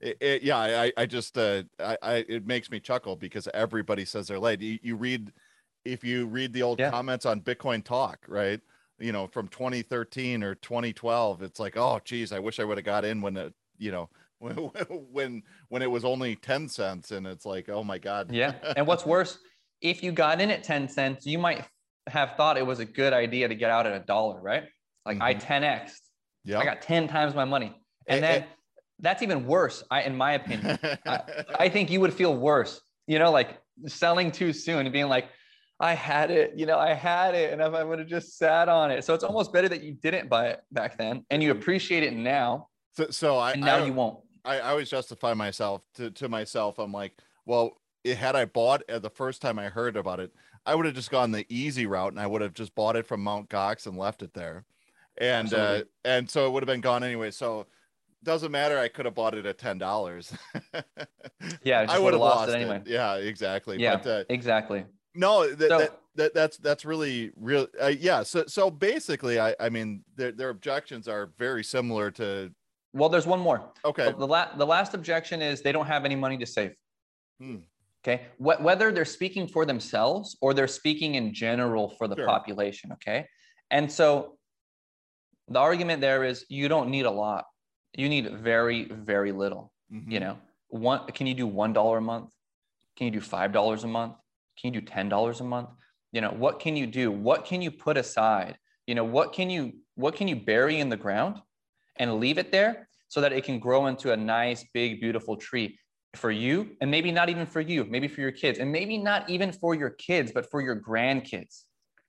[0.00, 4.04] it, it- yeah i i just uh I, I it makes me chuckle because everybody
[4.04, 5.32] says they're late you, you read
[5.84, 6.90] if you read the old Yeah.
[6.90, 8.60] comments on bitcoin talk right
[8.98, 12.84] you know from 2013 or 2012 it's like oh geez i wish i would have
[12.84, 14.54] got in when it you know when
[15.10, 18.52] when when it was only 10 cents and it's like oh my god Yeah.
[18.76, 19.38] And what's worse,
[19.80, 21.64] if you got in at 10 cents, you might
[22.06, 24.64] have thought it was a good idea to get out at a dollar, right?
[25.08, 25.92] Like I 10x.
[26.44, 27.74] yeah I got 10 times my money.
[28.06, 28.46] And Eh, then eh.
[29.00, 30.78] that's even worse, I in my opinion.
[31.58, 35.26] I think you would feel worse, you know, like selling too soon and being like,
[35.80, 38.68] I had it, you know, I had it, and if I would have just sat
[38.68, 39.04] on it.
[39.04, 42.12] So it's almost better that you didn't buy it back then and you appreciate it
[42.14, 44.18] now, so, so I, and now I, you won't.
[44.44, 46.78] I, I always justify myself to, to myself.
[46.78, 47.12] I'm like,
[47.46, 47.72] well,
[48.04, 50.32] it, had I bought it the first time I heard about it,
[50.66, 53.06] I would have just gone the easy route and I would have just bought it
[53.06, 54.64] from Mount Gox and left it there.
[55.20, 57.30] And uh, and so it would have been gone anyway.
[57.30, 57.66] So
[58.24, 58.78] doesn't matter.
[58.78, 60.32] I could have bought it at ten dollars.
[61.62, 62.82] Yeah, I would would've lost lost it it anyway.
[62.84, 63.78] Yeah, exactly.
[63.80, 64.84] Yeah, But uh, exactly.
[65.14, 67.68] no, that, So- that, that that's that's really real.
[67.80, 68.22] Uh, yeah.
[68.24, 72.50] So so basically, I I mean, their their objections are very similar to.
[72.92, 73.70] Well, there's one more.
[73.84, 74.06] Okay.
[74.06, 76.74] The, the, la- the last objection is they don't have any money to save.
[77.40, 77.56] Hmm.
[78.04, 78.22] Okay.
[78.38, 82.26] Wh- whether they're speaking for themselves or they're speaking in general for the Sure.
[82.26, 82.90] population.
[82.92, 83.26] Okay.
[83.70, 84.37] And so
[85.48, 87.44] the argument there is you don't need a lot.
[87.94, 89.72] You need very, very little.
[89.92, 90.12] Mhm.
[90.12, 92.30] You know, one, can you do $1 a month?
[92.96, 94.14] Can you do $5 a month?
[94.60, 95.70] Can you do $10 a month?
[96.12, 97.10] You know, what can you do?
[97.10, 98.58] What can you put aside?
[98.86, 101.40] You know, what can you, what can you bury in the ground
[101.96, 105.78] and leave it there so that it can grow into a nice, big, beautiful tree
[106.14, 109.28] for you and maybe not even for you, maybe for your kids and maybe not
[109.28, 111.64] even for your kids, but for your grandkids,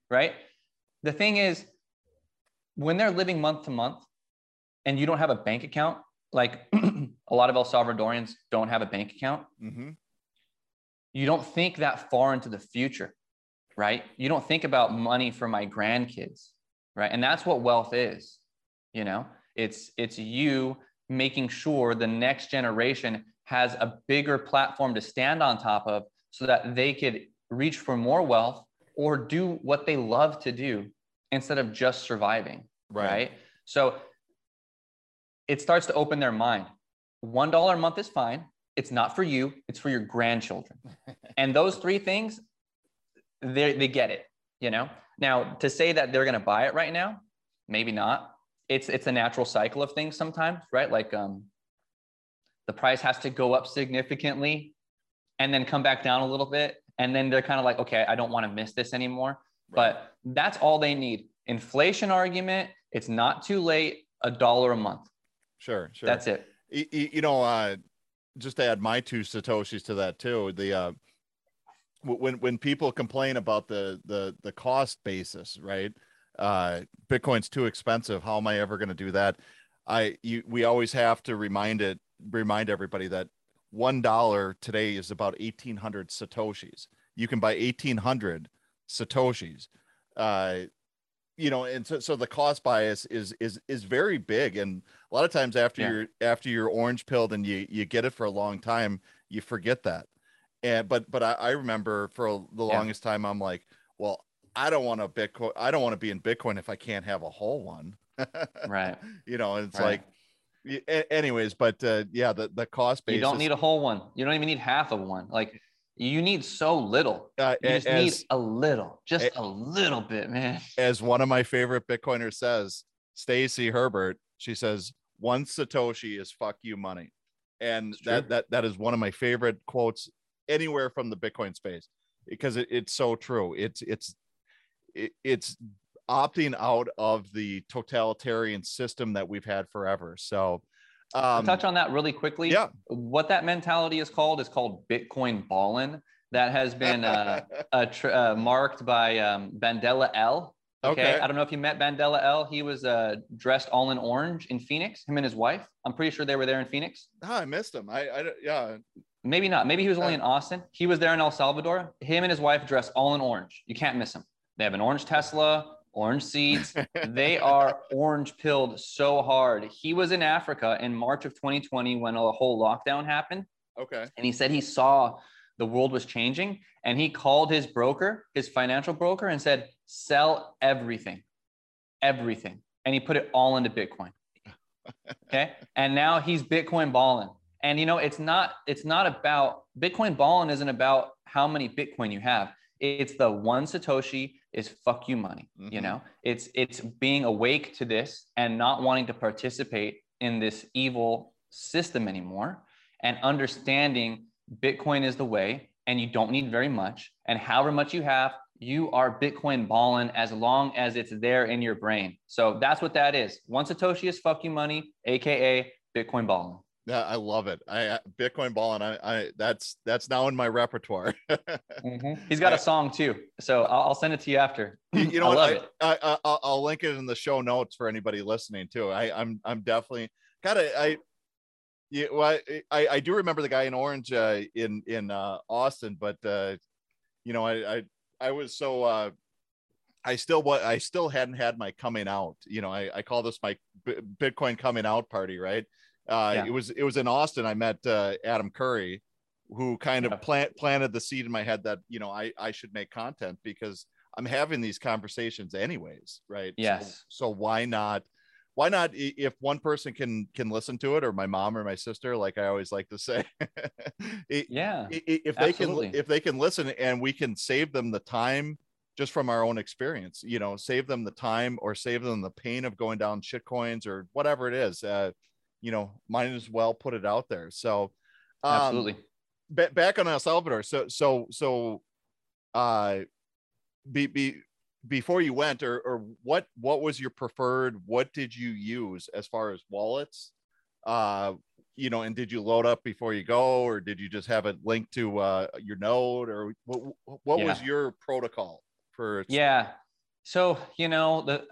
[0.09, 0.33] right?
[1.03, 1.65] The thing is,
[2.79, 3.99] when they're living month to month
[4.85, 5.97] and you don't have a bank account,
[6.31, 9.97] like a lot of El Salvadorians don't have a bank account, Mhm.
[11.11, 13.13] you don't think that far into the future,
[13.75, 14.03] right?
[14.15, 16.51] You don't think about money for my grandkids,
[16.95, 17.11] right?
[17.11, 18.37] And that's what wealth is,
[18.93, 19.25] you know?
[19.55, 20.77] It's it's you
[21.09, 26.45] making sure the next generation has a bigger platform to stand on top of so
[26.45, 28.63] that they could reach for more wealth
[28.95, 30.85] or do what they love to do
[31.31, 33.05] instead of just surviving, Right.
[33.05, 33.31] right?
[33.65, 33.95] So
[35.47, 36.65] it starts to open their mind.
[37.21, 38.45] One dollar a month is fine.
[38.75, 39.53] It's not for you.
[39.67, 40.79] It's for your grandchildren.
[41.37, 42.39] and those three things,
[43.41, 44.25] they they get it.
[44.59, 44.89] You know.
[45.19, 47.21] Now to say that they're going to buy it right now,
[47.67, 48.31] maybe not.
[48.69, 50.89] It's it's a natural cycle of things sometimes, right?
[50.89, 51.43] Like um,
[52.67, 54.73] the price has to go up significantly,
[55.39, 58.05] and then come back down a little bit, and then they're kind of like, okay,
[58.07, 59.39] I don't want to miss this anymore.
[59.71, 61.27] But that's all they need.
[61.47, 62.69] Inflation argument.
[62.91, 64.05] It's not too late.
[64.23, 65.09] A dollar a month.
[65.59, 66.07] Sure, sure.
[66.07, 66.45] That's it.
[66.71, 67.77] Y- y- you know, uh,
[68.37, 70.51] just to add my two satoshis to that too.
[70.53, 70.91] The uh,
[72.03, 75.93] when when people complain about the the the cost basis, right?
[76.37, 78.23] Uh, Bitcoin's too expensive.
[78.23, 79.37] How am I ever going to do that?
[79.87, 81.99] I you we always have to remind it
[82.31, 83.27] remind everybody that
[83.71, 86.87] one dollar today is about eighteen hundred satoshis.
[87.15, 88.49] You can buy eighteen hundred
[88.87, 89.67] satoshis.
[90.15, 90.65] Uh,
[91.39, 95.15] you know, and so, so the cost bias is is is very big, and a
[95.15, 95.89] lot of times after Yeah.
[95.89, 98.99] you're after you're orange pilled and you you get it for a long time,
[99.29, 100.07] you forget that.
[100.63, 102.77] And but but I, I remember for the Yeah.
[102.77, 103.65] longest time, I'm like,
[103.97, 105.51] well, I don't want a Bitcoin.
[105.55, 107.95] I don't want to be in Bitcoin if I can't have a whole one.
[108.67, 108.97] Right.
[109.25, 110.03] you know, and it's Right.
[110.65, 113.15] like, anyways, but uh, yeah, the the cost basis.
[113.15, 114.01] You don't need a whole one.
[114.13, 115.27] You don't even need half of one.
[115.29, 115.61] Like
[115.99, 117.31] you need so little.
[117.37, 120.61] uh, You just as, need a little, just a- a little bit, man.
[120.77, 122.83] as one of my favorite Bitcoiners says,
[123.13, 124.17] Stacy Herbert.
[124.37, 127.11] She says, "One satoshi is fuck you money,"
[127.59, 128.13] and It's true.
[128.13, 130.09] that that that is one of my favorite quotes
[130.47, 131.89] anywhere from the Bitcoin space
[132.25, 133.53] because it, it's so true.
[133.55, 134.15] It's it's
[134.95, 135.57] it, it's
[136.09, 140.15] opting out of the totalitarian system that we've had forever.
[140.17, 140.61] So,
[141.13, 142.51] um, touch on that really quickly.
[142.51, 146.01] yeah, What that mentality is called is called Bitcoin ballin.
[146.31, 147.41] That has been uh,
[147.91, 150.55] tr- uh, marked by um, Bandela L.
[150.83, 151.01] Okay?
[151.01, 151.19] Okay.
[151.19, 152.45] I don't know if you met Bandela L.
[152.45, 155.03] He was uh, dressed all in orange in Phoenix.
[155.07, 155.67] Him and his wife.
[155.85, 157.07] I'm pretty sure they were there in Phoenix.
[157.23, 157.89] Ah, I missed him.
[157.89, 158.77] I, I yeah,
[159.23, 159.67] Maybe not.
[159.67, 160.63] Maybe he was only in Austin.
[160.71, 161.93] He was there in El Salvador.
[161.99, 163.63] Him and his wife dressed all in orange.
[163.65, 164.23] You can't miss them.
[164.57, 166.73] They have an orange Tesla, orange seeds.
[167.07, 169.65] they are orange pilled so hard.
[169.65, 173.45] He was in Africa in March of 2020 when a whole lockdown happened.
[173.79, 174.05] okay.
[174.15, 175.17] And he said he saw
[175.59, 176.59] the world was changing.
[176.83, 181.21] And he called his broker, his financial broker, and said, sell everything,
[182.01, 182.61] everything.
[182.85, 184.11] And he put it all into Bitcoin.
[185.27, 185.51] Okay.
[185.75, 187.29] and now he's Bitcoin balling.
[187.61, 192.11] And you know, it's not, it's not about Bitcoin balling isn't about how many Bitcoin
[192.11, 192.53] you have.
[192.79, 195.49] It's the one Satoshi is fuck you money.
[195.59, 195.73] Mm-hmm.
[195.73, 200.65] You know, it's it's being awake to this and not wanting to participate in this
[200.73, 202.63] evil system anymore
[203.03, 204.25] and understanding
[204.61, 207.11] Bitcoin is the way and you don't need very much.
[207.27, 211.61] And however much you have, you are Bitcoin balling as long as it's there in
[211.61, 212.17] your brain.
[212.27, 213.39] So that's what that is.
[213.47, 216.59] One Satoshi is fuck you money, aka Bitcoin balling.
[216.89, 217.61] Yeah, I love it.
[217.67, 218.81] I Bitcoin balling.
[218.81, 221.13] I, I that's that's now in my repertoire.
[221.29, 222.13] mm-hmm.
[222.27, 224.79] He's got a song too, so I'll, I'll send it to you after.
[224.93, 225.49] You, know, I love
[225.81, 225.99] I, it.
[226.03, 228.89] I, I, will link it in the show notes for anybody listening too.
[228.89, 230.09] I, I'm I'm definitely
[230.43, 230.97] gotta I
[231.91, 232.39] yeah, well,
[232.71, 236.55] I, I do remember the guy in orange uh, in in uh, Austin, but uh,
[237.23, 237.83] you know, I, I
[238.19, 239.11] I was so uh,
[240.03, 242.37] I still what I still hadn't had my coming out.
[242.47, 245.65] You know, I, I call this my B- Bitcoin coming out party, right?
[246.09, 246.45] Uh, yeah.
[246.45, 247.45] It was it was in Austin.
[247.45, 249.01] I met uh, Adam Curry,
[249.49, 252.51] who kind of plant planted the seed in my head that you know I I
[252.51, 253.85] should make content because
[254.17, 256.53] I'm having these conversations anyways, right?
[256.57, 257.05] Yes.
[257.09, 258.03] So, so why not?
[258.59, 261.75] why not if one person can can listen to it or my mom or my
[261.75, 263.23] sister like i always like to say
[264.29, 265.91] yeah if they absolutely.
[265.91, 268.57] can if they can listen and we can save them the time
[268.97, 272.31] just from our own experience you know save them the time or save them the
[272.31, 275.09] pain of going down shit coins or whatever it is uh
[275.61, 277.49] you know might as well put it out there.
[277.51, 277.91] So
[278.43, 278.95] um, absolutely.
[279.49, 280.63] back on el salvador.
[280.63, 281.81] So so so
[282.53, 282.99] uh
[283.91, 284.35] be be
[284.87, 289.27] before you went or, or what what was your preferred what did you use as
[289.27, 290.31] far as wallets?
[290.85, 291.33] Uh
[291.75, 294.45] you know and did you load up before you go or did you just have
[294.45, 296.81] it linked to uh your node or what
[297.23, 297.45] what yeah.
[297.45, 299.67] was your protocol for yeah.
[300.23, 301.45] So you know the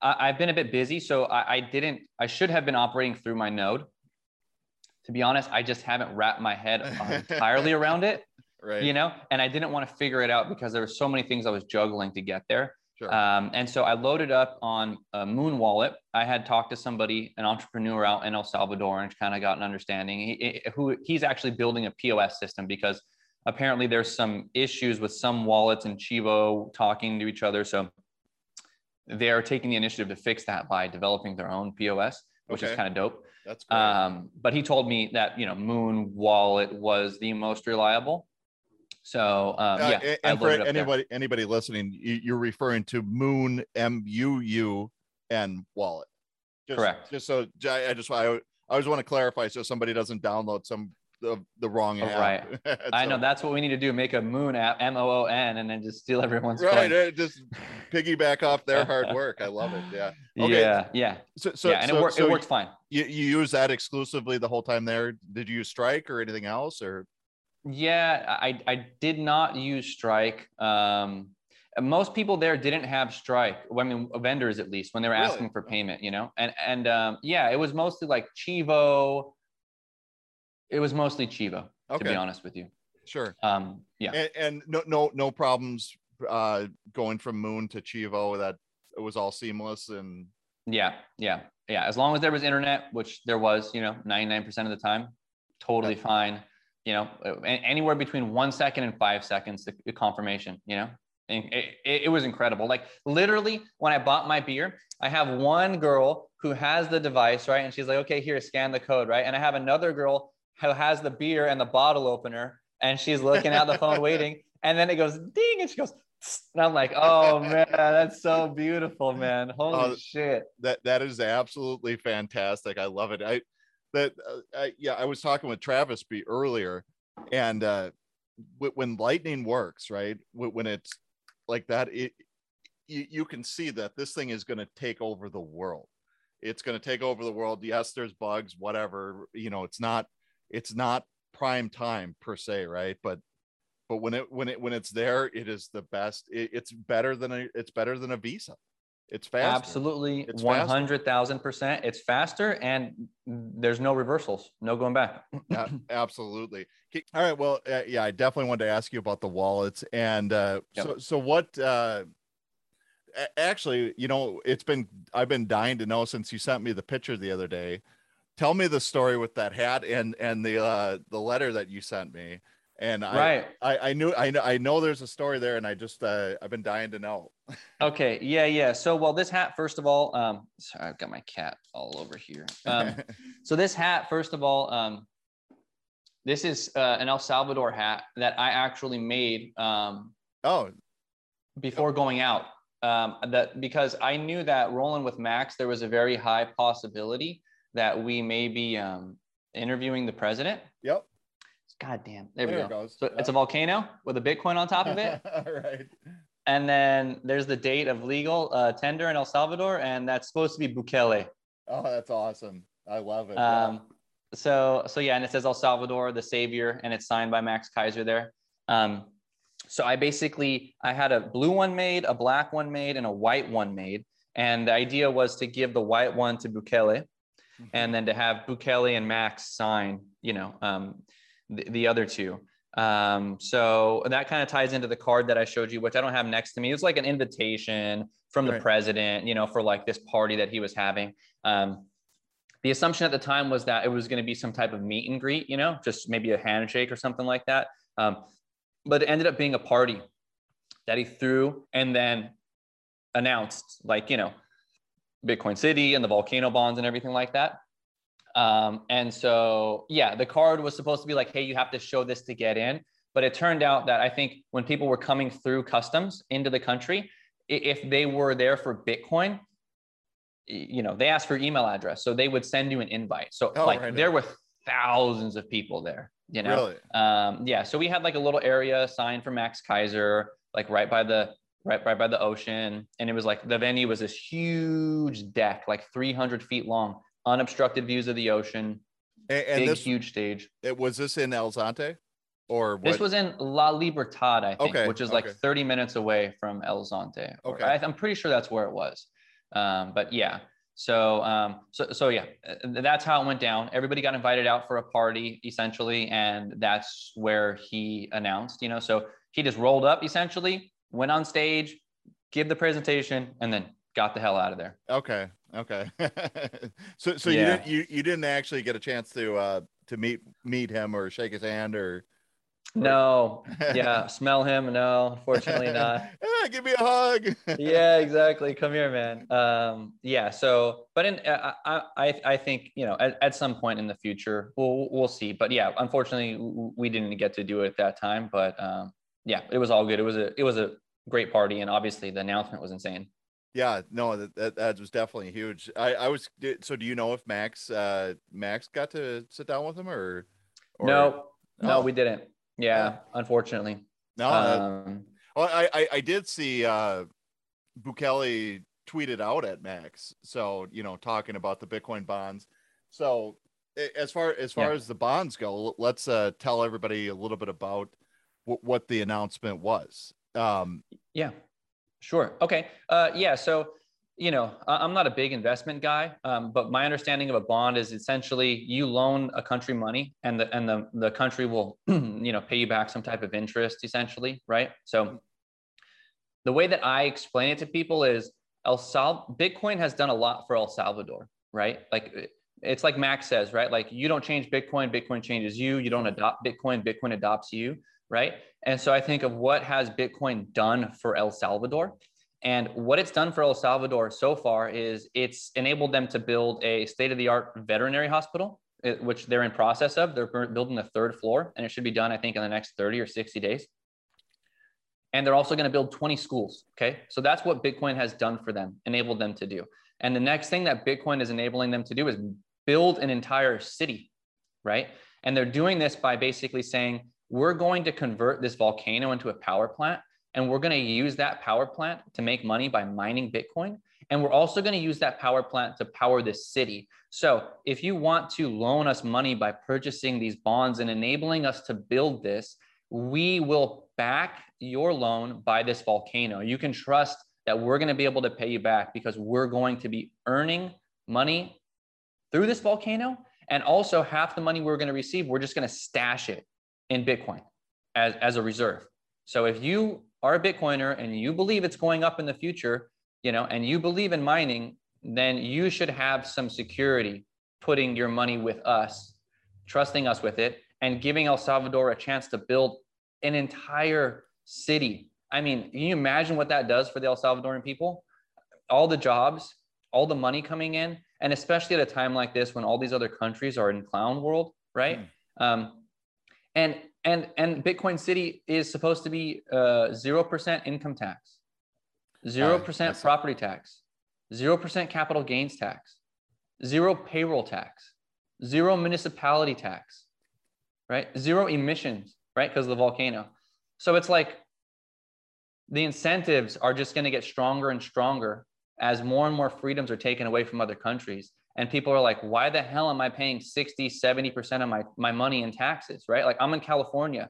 [0.00, 3.14] I, have been a bit busy so I, I didn't i should have been operating
[3.14, 3.84] through my node.
[5.04, 6.82] To be honest i just haven't wrapped my head
[7.30, 8.24] entirely around it
[8.62, 8.82] right.
[8.82, 11.26] you know and i didn't want to figure it out because there were so many
[11.26, 12.74] things i was juggling to get there.
[12.98, 13.14] Sure.
[13.14, 15.94] um, and so i loaded up on a Muun wallet.
[16.14, 19.56] I had talked to somebody an entrepreneur out in el salvador and kind of got
[19.56, 20.18] an understanding.
[20.18, 23.00] He, who he's actually building a pos system because
[23.46, 27.64] apparently there's some issues with some wallets and chivo talking to each other.
[27.64, 27.88] So
[29.08, 32.72] they're taking the initiative to fix that by developing their own pos which okay.
[32.72, 33.78] is kind of dope that's great.
[33.78, 38.28] Um, but he told me that you know Muun Wallet was the most reliable.
[39.02, 41.16] So um, uh, yeah, and for anybody there.
[41.16, 44.90] anybody listening, you're referring to Muun M U U
[45.30, 46.08] N wallet.
[46.68, 47.10] Just, Correct.
[47.10, 50.90] Just so I just I, I always want to clarify so somebody doesn't download some
[51.20, 52.18] the, the wrong app.
[52.18, 52.60] Right.
[52.66, 53.92] so, I know that's what we need to do.
[53.92, 56.90] Make a moon app, M O O N, and then just steal everyone's right.
[56.90, 57.14] Coin.
[57.14, 57.42] Just
[57.92, 59.38] piggyback off their hard work.
[59.40, 59.84] I love it.
[59.92, 60.12] Yeah.
[60.38, 60.60] Okay.
[60.60, 60.86] Yeah.
[60.92, 61.16] Yeah.
[61.36, 62.14] So, so yeah, and so, it, worked.
[62.16, 62.68] So it worked fine.
[62.90, 65.14] You, you use that exclusively the whole time there.
[65.32, 67.06] Did you use Strike or anything else or?
[67.64, 70.48] Yeah, I, I did not use Strike.
[70.58, 71.30] Um,
[71.80, 73.58] most people there didn't have Strike.
[73.76, 75.26] I mean, vendors at least when they were really?
[75.26, 76.32] asking for payment, you know.
[76.36, 79.32] And and um, yeah, it was mostly like Chivo.
[80.70, 81.98] It was mostly Chivo, okay.
[81.98, 82.66] to be honest with you.
[83.04, 83.34] Sure.
[83.42, 84.12] Um, yeah.
[84.12, 85.96] And, and no no no problems
[86.28, 88.38] uh, going from Muun to Chivo.
[88.38, 88.56] That
[88.96, 90.26] it was all seamless and.
[90.70, 91.86] Yeah, yeah, yeah.
[91.86, 94.78] As long as there was internet, which there was, you know, ninety nine percent of
[94.78, 95.08] the time,
[95.60, 96.42] totally fine
[96.88, 97.06] you know,
[97.44, 100.88] anywhere between one second and five seconds, the, the confirmation, you know,
[101.28, 102.66] it, it, it was incredible.
[102.66, 107.46] Like literally when I bought my beer, I have one girl who has the device,
[107.46, 107.58] right?
[107.58, 109.26] And she's like, okay, here, scan the code, right?
[109.26, 113.20] And I have another girl who has the beer and the bottle opener and she's
[113.20, 114.42] looking at the phone waiting.
[114.60, 115.92] And then it goes ding and she goes,
[116.52, 119.52] and I'm like, oh man, that's so beautiful, man.
[119.56, 120.42] Holy uh, shit.
[120.58, 122.76] That that is absolutely fantastic.
[122.76, 123.22] I love it.
[123.22, 123.40] I
[123.94, 126.84] that uh, I, yeah, I was talking with Travis B earlier,
[127.30, 127.90] and uh,
[128.58, 130.18] w- when lightning works, right?
[130.34, 130.90] W- when it's
[131.46, 132.12] like that, it
[132.88, 135.86] you, you can see that this thing is going to take over the world.
[136.42, 137.62] It's going to take over the world.
[137.62, 139.28] Yes, there's bugs, whatever.
[139.34, 140.06] You know, it's not
[140.50, 142.96] it's not prime time per se, right?
[143.02, 143.20] But
[143.88, 146.28] but when it when it when it's there, it is the best.
[146.30, 148.54] It, it's better than a it's better than a Visa.
[149.10, 149.64] It's faster.
[149.64, 151.84] Absolutely, one hundred thousand percent.
[151.84, 155.24] It's faster, and there's no reversals, no going back.
[155.54, 156.66] uh, absolutely.
[157.14, 157.38] All right.
[157.38, 160.86] Well, uh, yeah, I definitely wanted to ask you about the wallets, and uh, yep.
[160.86, 161.58] so so what?
[161.58, 162.04] Uh,
[163.38, 166.82] actually, you know, it's been I've been dying to know since you sent me the
[166.82, 167.80] picture the other day.
[168.38, 171.80] Tell me the story with that hat and and the uh, the letter that you
[171.80, 172.40] sent me
[172.78, 173.46] And I, Right.
[173.60, 176.34] I, I knew, I know, I know there's a story there, and I just, uh,
[176.40, 177.32] I've been dying to know.
[177.80, 178.18] Okay.
[178.20, 178.44] Yeah.
[178.44, 178.72] Yeah.
[178.72, 182.16] So, well, this hat, first of all, um, sorry, I've got my cat all over
[182.16, 182.46] here.
[182.66, 182.94] Um,
[183.44, 185.06] so this hat, first of all, um,
[186.24, 190.12] this is uh, an El Salvador hat that I actually made um,
[190.44, 190.70] oh,
[191.58, 192.46] before going out.
[192.82, 197.42] Um, that because I knew that rolling with Max, there was a very high possibility
[197.74, 199.16] that we may be um,
[199.54, 200.60] interviewing the president.
[200.82, 201.04] yep.
[201.80, 202.28] God damn.
[202.34, 202.80] There, we There it go.
[202.82, 202.96] goes.
[202.98, 205.20] So it's a volcano with a Bitcoin on top of it.
[205.46, 205.86] right.
[206.46, 210.54] and then there's the date of legal uh, tender in El Salvador, and that's supposed
[210.54, 211.28] to be Bukele.
[211.68, 212.64] Oh, that's awesome.
[212.90, 213.34] I love it.
[213.34, 213.64] yeah.
[213.66, 213.82] Um,
[214.34, 217.70] so so yeah, and it says El Salvador, the savior, and it's signed by Max
[217.76, 218.32] Keiser there.
[218.66, 219.04] Um,
[219.68, 223.10] so I basically I had a blue one made, a black one made, and a
[223.10, 224.04] white one made,
[224.34, 227.04] and the idea was to give the white one to Bukele,
[227.72, 231.02] and then to have Bukele and Max sign, you know, um,
[231.50, 232.40] the, the other two.
[232.76, 236.00] Um, so that kind of ties into the card that I showed you, which I
[236.00, 236.72] don't have next to me.
[236.72, 238.62] It's like an invitation from the Right.
[238.62, 241.14] president, you know, for like this party that he was having.
[241.44, 241.86] Um,
[242.62, 244.82] the assumption at the time was that it was going to be some type of
[244.82, 247.68] meet and greet, you know, just maybe a handshake or something like that.
[247.96, 248.24] Um,
[248.84, 250.00] but it ended up being a party
[250.86, 252.30] that he threw and then
[253.14, 254.32] announced, like, you know,
[255.26, 257.58] Bitcoin City and the volcano bonds and everything like that.
[258.36, 261.78] Um, and so, yeah, the card was supposed to be like, hey, you have to
[261.78, 262.80] show this to get in.
[263.14, 266.60] But it turned out that I think when people were coming through customs into the
[266.60, 267.10] country,
[267.48, 269.40] if they were there for Bitcoin,
[270.46, 272.04] you know, they asked for email address.
[272.04, 273.28] So they would send you an invite.
[273.32, 273.94] So, Oh, like, right.
[273.94, 274.24] there were
[274.66, 276.54] thousands of people there, you know?
[276.54, 276.76] really?
[276.94, 280.90] um yeah so we had like a little area signed for Max Keiser like right
[280.90, 281.30] by the
[281.64, 285.64] right right by the ocean and it was like the venue was this huge deck
[285.68, 288.80] like 300 feet long unobstructed views of the ocean
[289.28, 291.96] And, and big this, huge stage it was this in El Zonte,
[292.48, 292.84] or what?
[292.84, 295.34] this was in la libertad i think Okay, which is like okay.
[295.42, 297.64] 30 minutes away from El Zonte Okay.
[297.64, 299.06] I, i'm pretty sure that's where it was
[299.54, 300.40] um but yeah
[300.74, 304.68] so um so so yeah uh, that's how it went down everybody got invited out
[304.68, 309.84] for a party essentially and that's where he announced you know so he just rolled
[309.84, 311.76] up essentially went on stage
[312.32, 313.66] give the presentation and then
[313.96, 314.76] got the hell out of there.
[314.88, 315.28] Okay.
[315.54, 315.90] Okay.
[316.98, 320.20] so so you didn't you, you didn't actually get a chance to uh to meet
[320.44, 322.04] meet him or shake his hand or
[322.74, 323.44] no.
[323.74, 324.72] Yeah smell him?
[324.72, 326.02] No fortunately not.
[326.22, 327.34] Ah, give me a hug.
[327.58, 328.54] yeah exactly.
[328.54, 329.26] Come here man.
[329.32, 333.54] Um yeah so but in i i i I think you know at, at some
[333.54, 335.32] point in the future we'll we'll see.
[335.32, 336.36] But yeah unfortunately
[336.76, 338.92] we didn't get to do it at that time but um
[339.32, 340.72] yeah it was all good it was a it was a
[341.08, 343.06] great party and obviously the announcement was insane
[343.54, 345.70] Yeah, no, that, that that was definitely huge.
[345.74, 346.28] I I was
[346.60, 346.76] so.
[346.76, 350.26] Do you know if Max uh Max got to sit down with him or?
[350.78, 351.00] or no
[351.60, 351.80] no Oh.
[351.86, 352.22] we didn't
[352.58, 353.76] yeah unfortunately
[354.16, 354.28] no.
[354.30, 355.04] that- um
[355.36, 357.04] well, I, I I did see uh
[357.80, 362.46] Bukele tweeted out at Max, so you know talking about the Bitcoin bonds.
[362.90, 363.36] So
[363.96, 364.76] as far as far Yeah.
[364.76, 367.88] as the bonds go, let's uh tell everybody a little bit about
[368.48, 370.12] what what the announcement was.
[370.34, 370.82] Um,
[371.14, 371.30] Yeah,
[372.00, 372.32] sure.
[372.40, 372.68] Okay.
[372.88, 373.34] Uh, yeah.
[373.34, 373.68] So,
[374.16, 377.76] you know, I'm not a big investment guy, um, but my understanding of a bond
[377.76, 382.32] is essentially you loan a country money, and the and the the country will, you
[382.32, 384.70] know, pay you back some type of interest, essentially, right?
[384.84, 385.20] So,
[386.44, 388.32] the way that I explain it to people is
[388.66, 391.80] El Sal Bitcoin has done a lot for El Salvador, right?
[391.92, 392.30] Like
[392.62, 393.70] it's like Max says, right?
[393.70, 395.78] Like you don't change Bitcoin, Bitcoin changes you.
[395.78, 397.76] You don't adopt Bitcoin, Bitcoin adopts you,
[398.10, 398.34] right?
[398.66, 401.96] And so I think of what has Bitcoin done for El Salvador.
[402.42, 406.62] And what it's done for El Salvador so far is it's enabled them to build
[406.62, 410.14] a state of the art veterinary hospital, eh, which they're in process of.
[410.14, 412.74] They're building the third floor, and it should be done, I think, in the next
[412.76, 413.66] 30 or 60 days.
[415.12, 416.64] And they're also going to build 20 schools.
[416.76, 417.00] Okay.
[417.08, 419.64] So that's what Bitcoin has done for them, enabled them to do.
[420.00, 422.16] And the next thing that Bitcoin is enabling them to do is
[422.66, 424.10] build an entire city,
[424.64, 424.88] right?
[425.24, 429.34] And they're doing this by basically saying, we're going to convert this volcano into a
[429.34, 430.00] power plant,
[430.34, 433.78] and we're going to use that power plant to make money by mining Bitcoin.
[434.10, 436.88] And we're also going to use that power plant to power this city.
[437.10, 441.62] So if you want to loan us money by purchasing these bonds and enabling us
[441.62, 442.56] to build this,
[442.90, 446.40] we will back your loan by this volcano.
[446.40, 449.46] You can trust that we're going to be able to pay you back because we're
[449.46, 450.70] going to be earning
[451.06, 451.60] money
[452.32, 453.18] through this volcano.
[453.50, 456.46] And also, half the money we're going to receive, we're just going to stash it
[456.90, 457.40] in Bitcoin
[457.94, 458.86] as, as a reserve.
[459.24, 462.90] So if you are a Bitcoiner and you believe it's going up in the future,
[463.22, 467.24] you know, and you believe in mining, then you should have some security
[467.60, 469.14] putting your money with us,
[469.66, 470.58] trusting us with it.
[470.80, 472.76] and giving El Salvador a chance to build
[473.22, 475.10] an entire city.
[475.30, 478.04] I mean, can you imagine what that does for the El Salvadoran people?
[478.70, 479.54] All the jobs,
[479.92, 482.92] all the money coming in, and especially at a time like this when all these
[482.92, 485.00] other countries are in clown world, right?
[485.40, 485.44] Mm.
[485.44, 485.72] Um,
[486.58, 491.36] and and and Bitcoin City is supposed to be uh, zero uh, percent income tax,
[492.28, 493.82] zero percent property tax,
[494.34, 495.96] zero percent capital gains tax,
[496.64, 497.92] zero payroll tax,
[498.44, 500.06] zero municipality tax,
[500.88, 501.06] right?
[501.16, 502.50] Zero emissions, right?
[502.50, 503.26] Because of the volcano.
[503.78, 504.30] So it's like
[505.68, 508.44] the incentives are just going to get stronger and stronger
[508.80, 511.30] as more and more freedoms are taken away from other countries.
[511.58, 515.10] And people are like, why the hell am I paying 60, 70% of my, my
[515.10, 516.24] money in taxes, right?
[516.24, 517.28] Like I'm in California.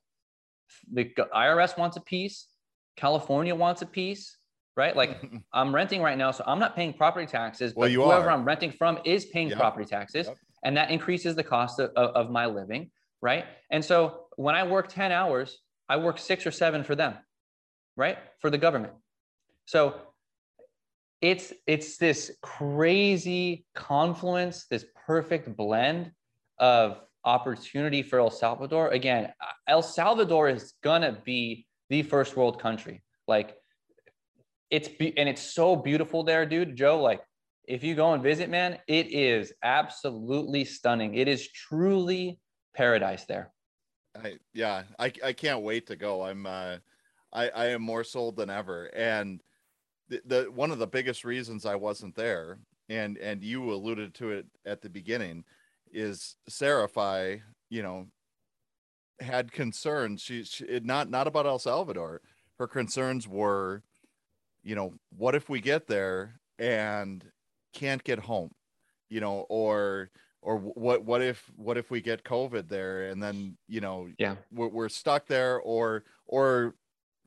[0.92, 2.46] The IRS wants a piece.
[2.94, 4.36] California wants a piece,
[4.76, 4.94] right?
[4.94, 5.22] Like
[5.54, 8.30] I'm renting right now, so I'm not paying property taxes, but well, whoever are.
[8.30, 9.58] I'm renting from is paying yep.
[9.58, 10.26] property taxes.
[10.26, 10.36] Yep.
[10.62, 12.90] And that increases the cost of, of, of my living,
[13.22, 13.46] right?
[13.70, 15.56] And so when I work 10 hours,
[15.88, 17.14] I work six or seven for them,
[17.96, 18.18] right?
[18.40, 18.92] For the government.
[19.64, 19.94] So
[21.20, 26.12] it's it's this crazy confluence, this perfect blend
[26.58, 28.88] of opportunity for El Salvador.
[28.88, 29.32] Again,
[29.66, 33.02] El Salvador is gonna be the first world country.
[33.26, 33.56] Like
[34.70, 36.76] it's be- and it's so beautiful there, dude.
[36.76, 37.20] Joe, like
[37.66, 41.14] if you go and visit, man, it is absolutely stunning.
[41.14, 42.38] It is truly
[42.74, 43.52] paradise there.
[44.16, 46.22] I yeah, I I can't wait to go.
[46.22, 46.76] I'm uh
[47.32, 48.86] I I am more sold than ever.
[48.94, 49.42] And
[50.08, 54.30] the, the one of the biggest reasons I wasn't there, and and you alluded to
[54.30, 55.44] it at the beginning,
[55.92, 58.06] is Serify, you know,
[59.20, 60.22] had concerns.
[60.22, 62.20] She, she not not about El Salvador.
[62.58, 63.82] Her concerns were,
[64.62, 67.24] you know, what if we get there and
[67.72, 68.50] can't get home,
[69.08, 70.10] you know, or
[70.42, 74.36] or what what if what if we get covid there and then you know yeah
[74.52, 76.74] we're, we're stuck there or or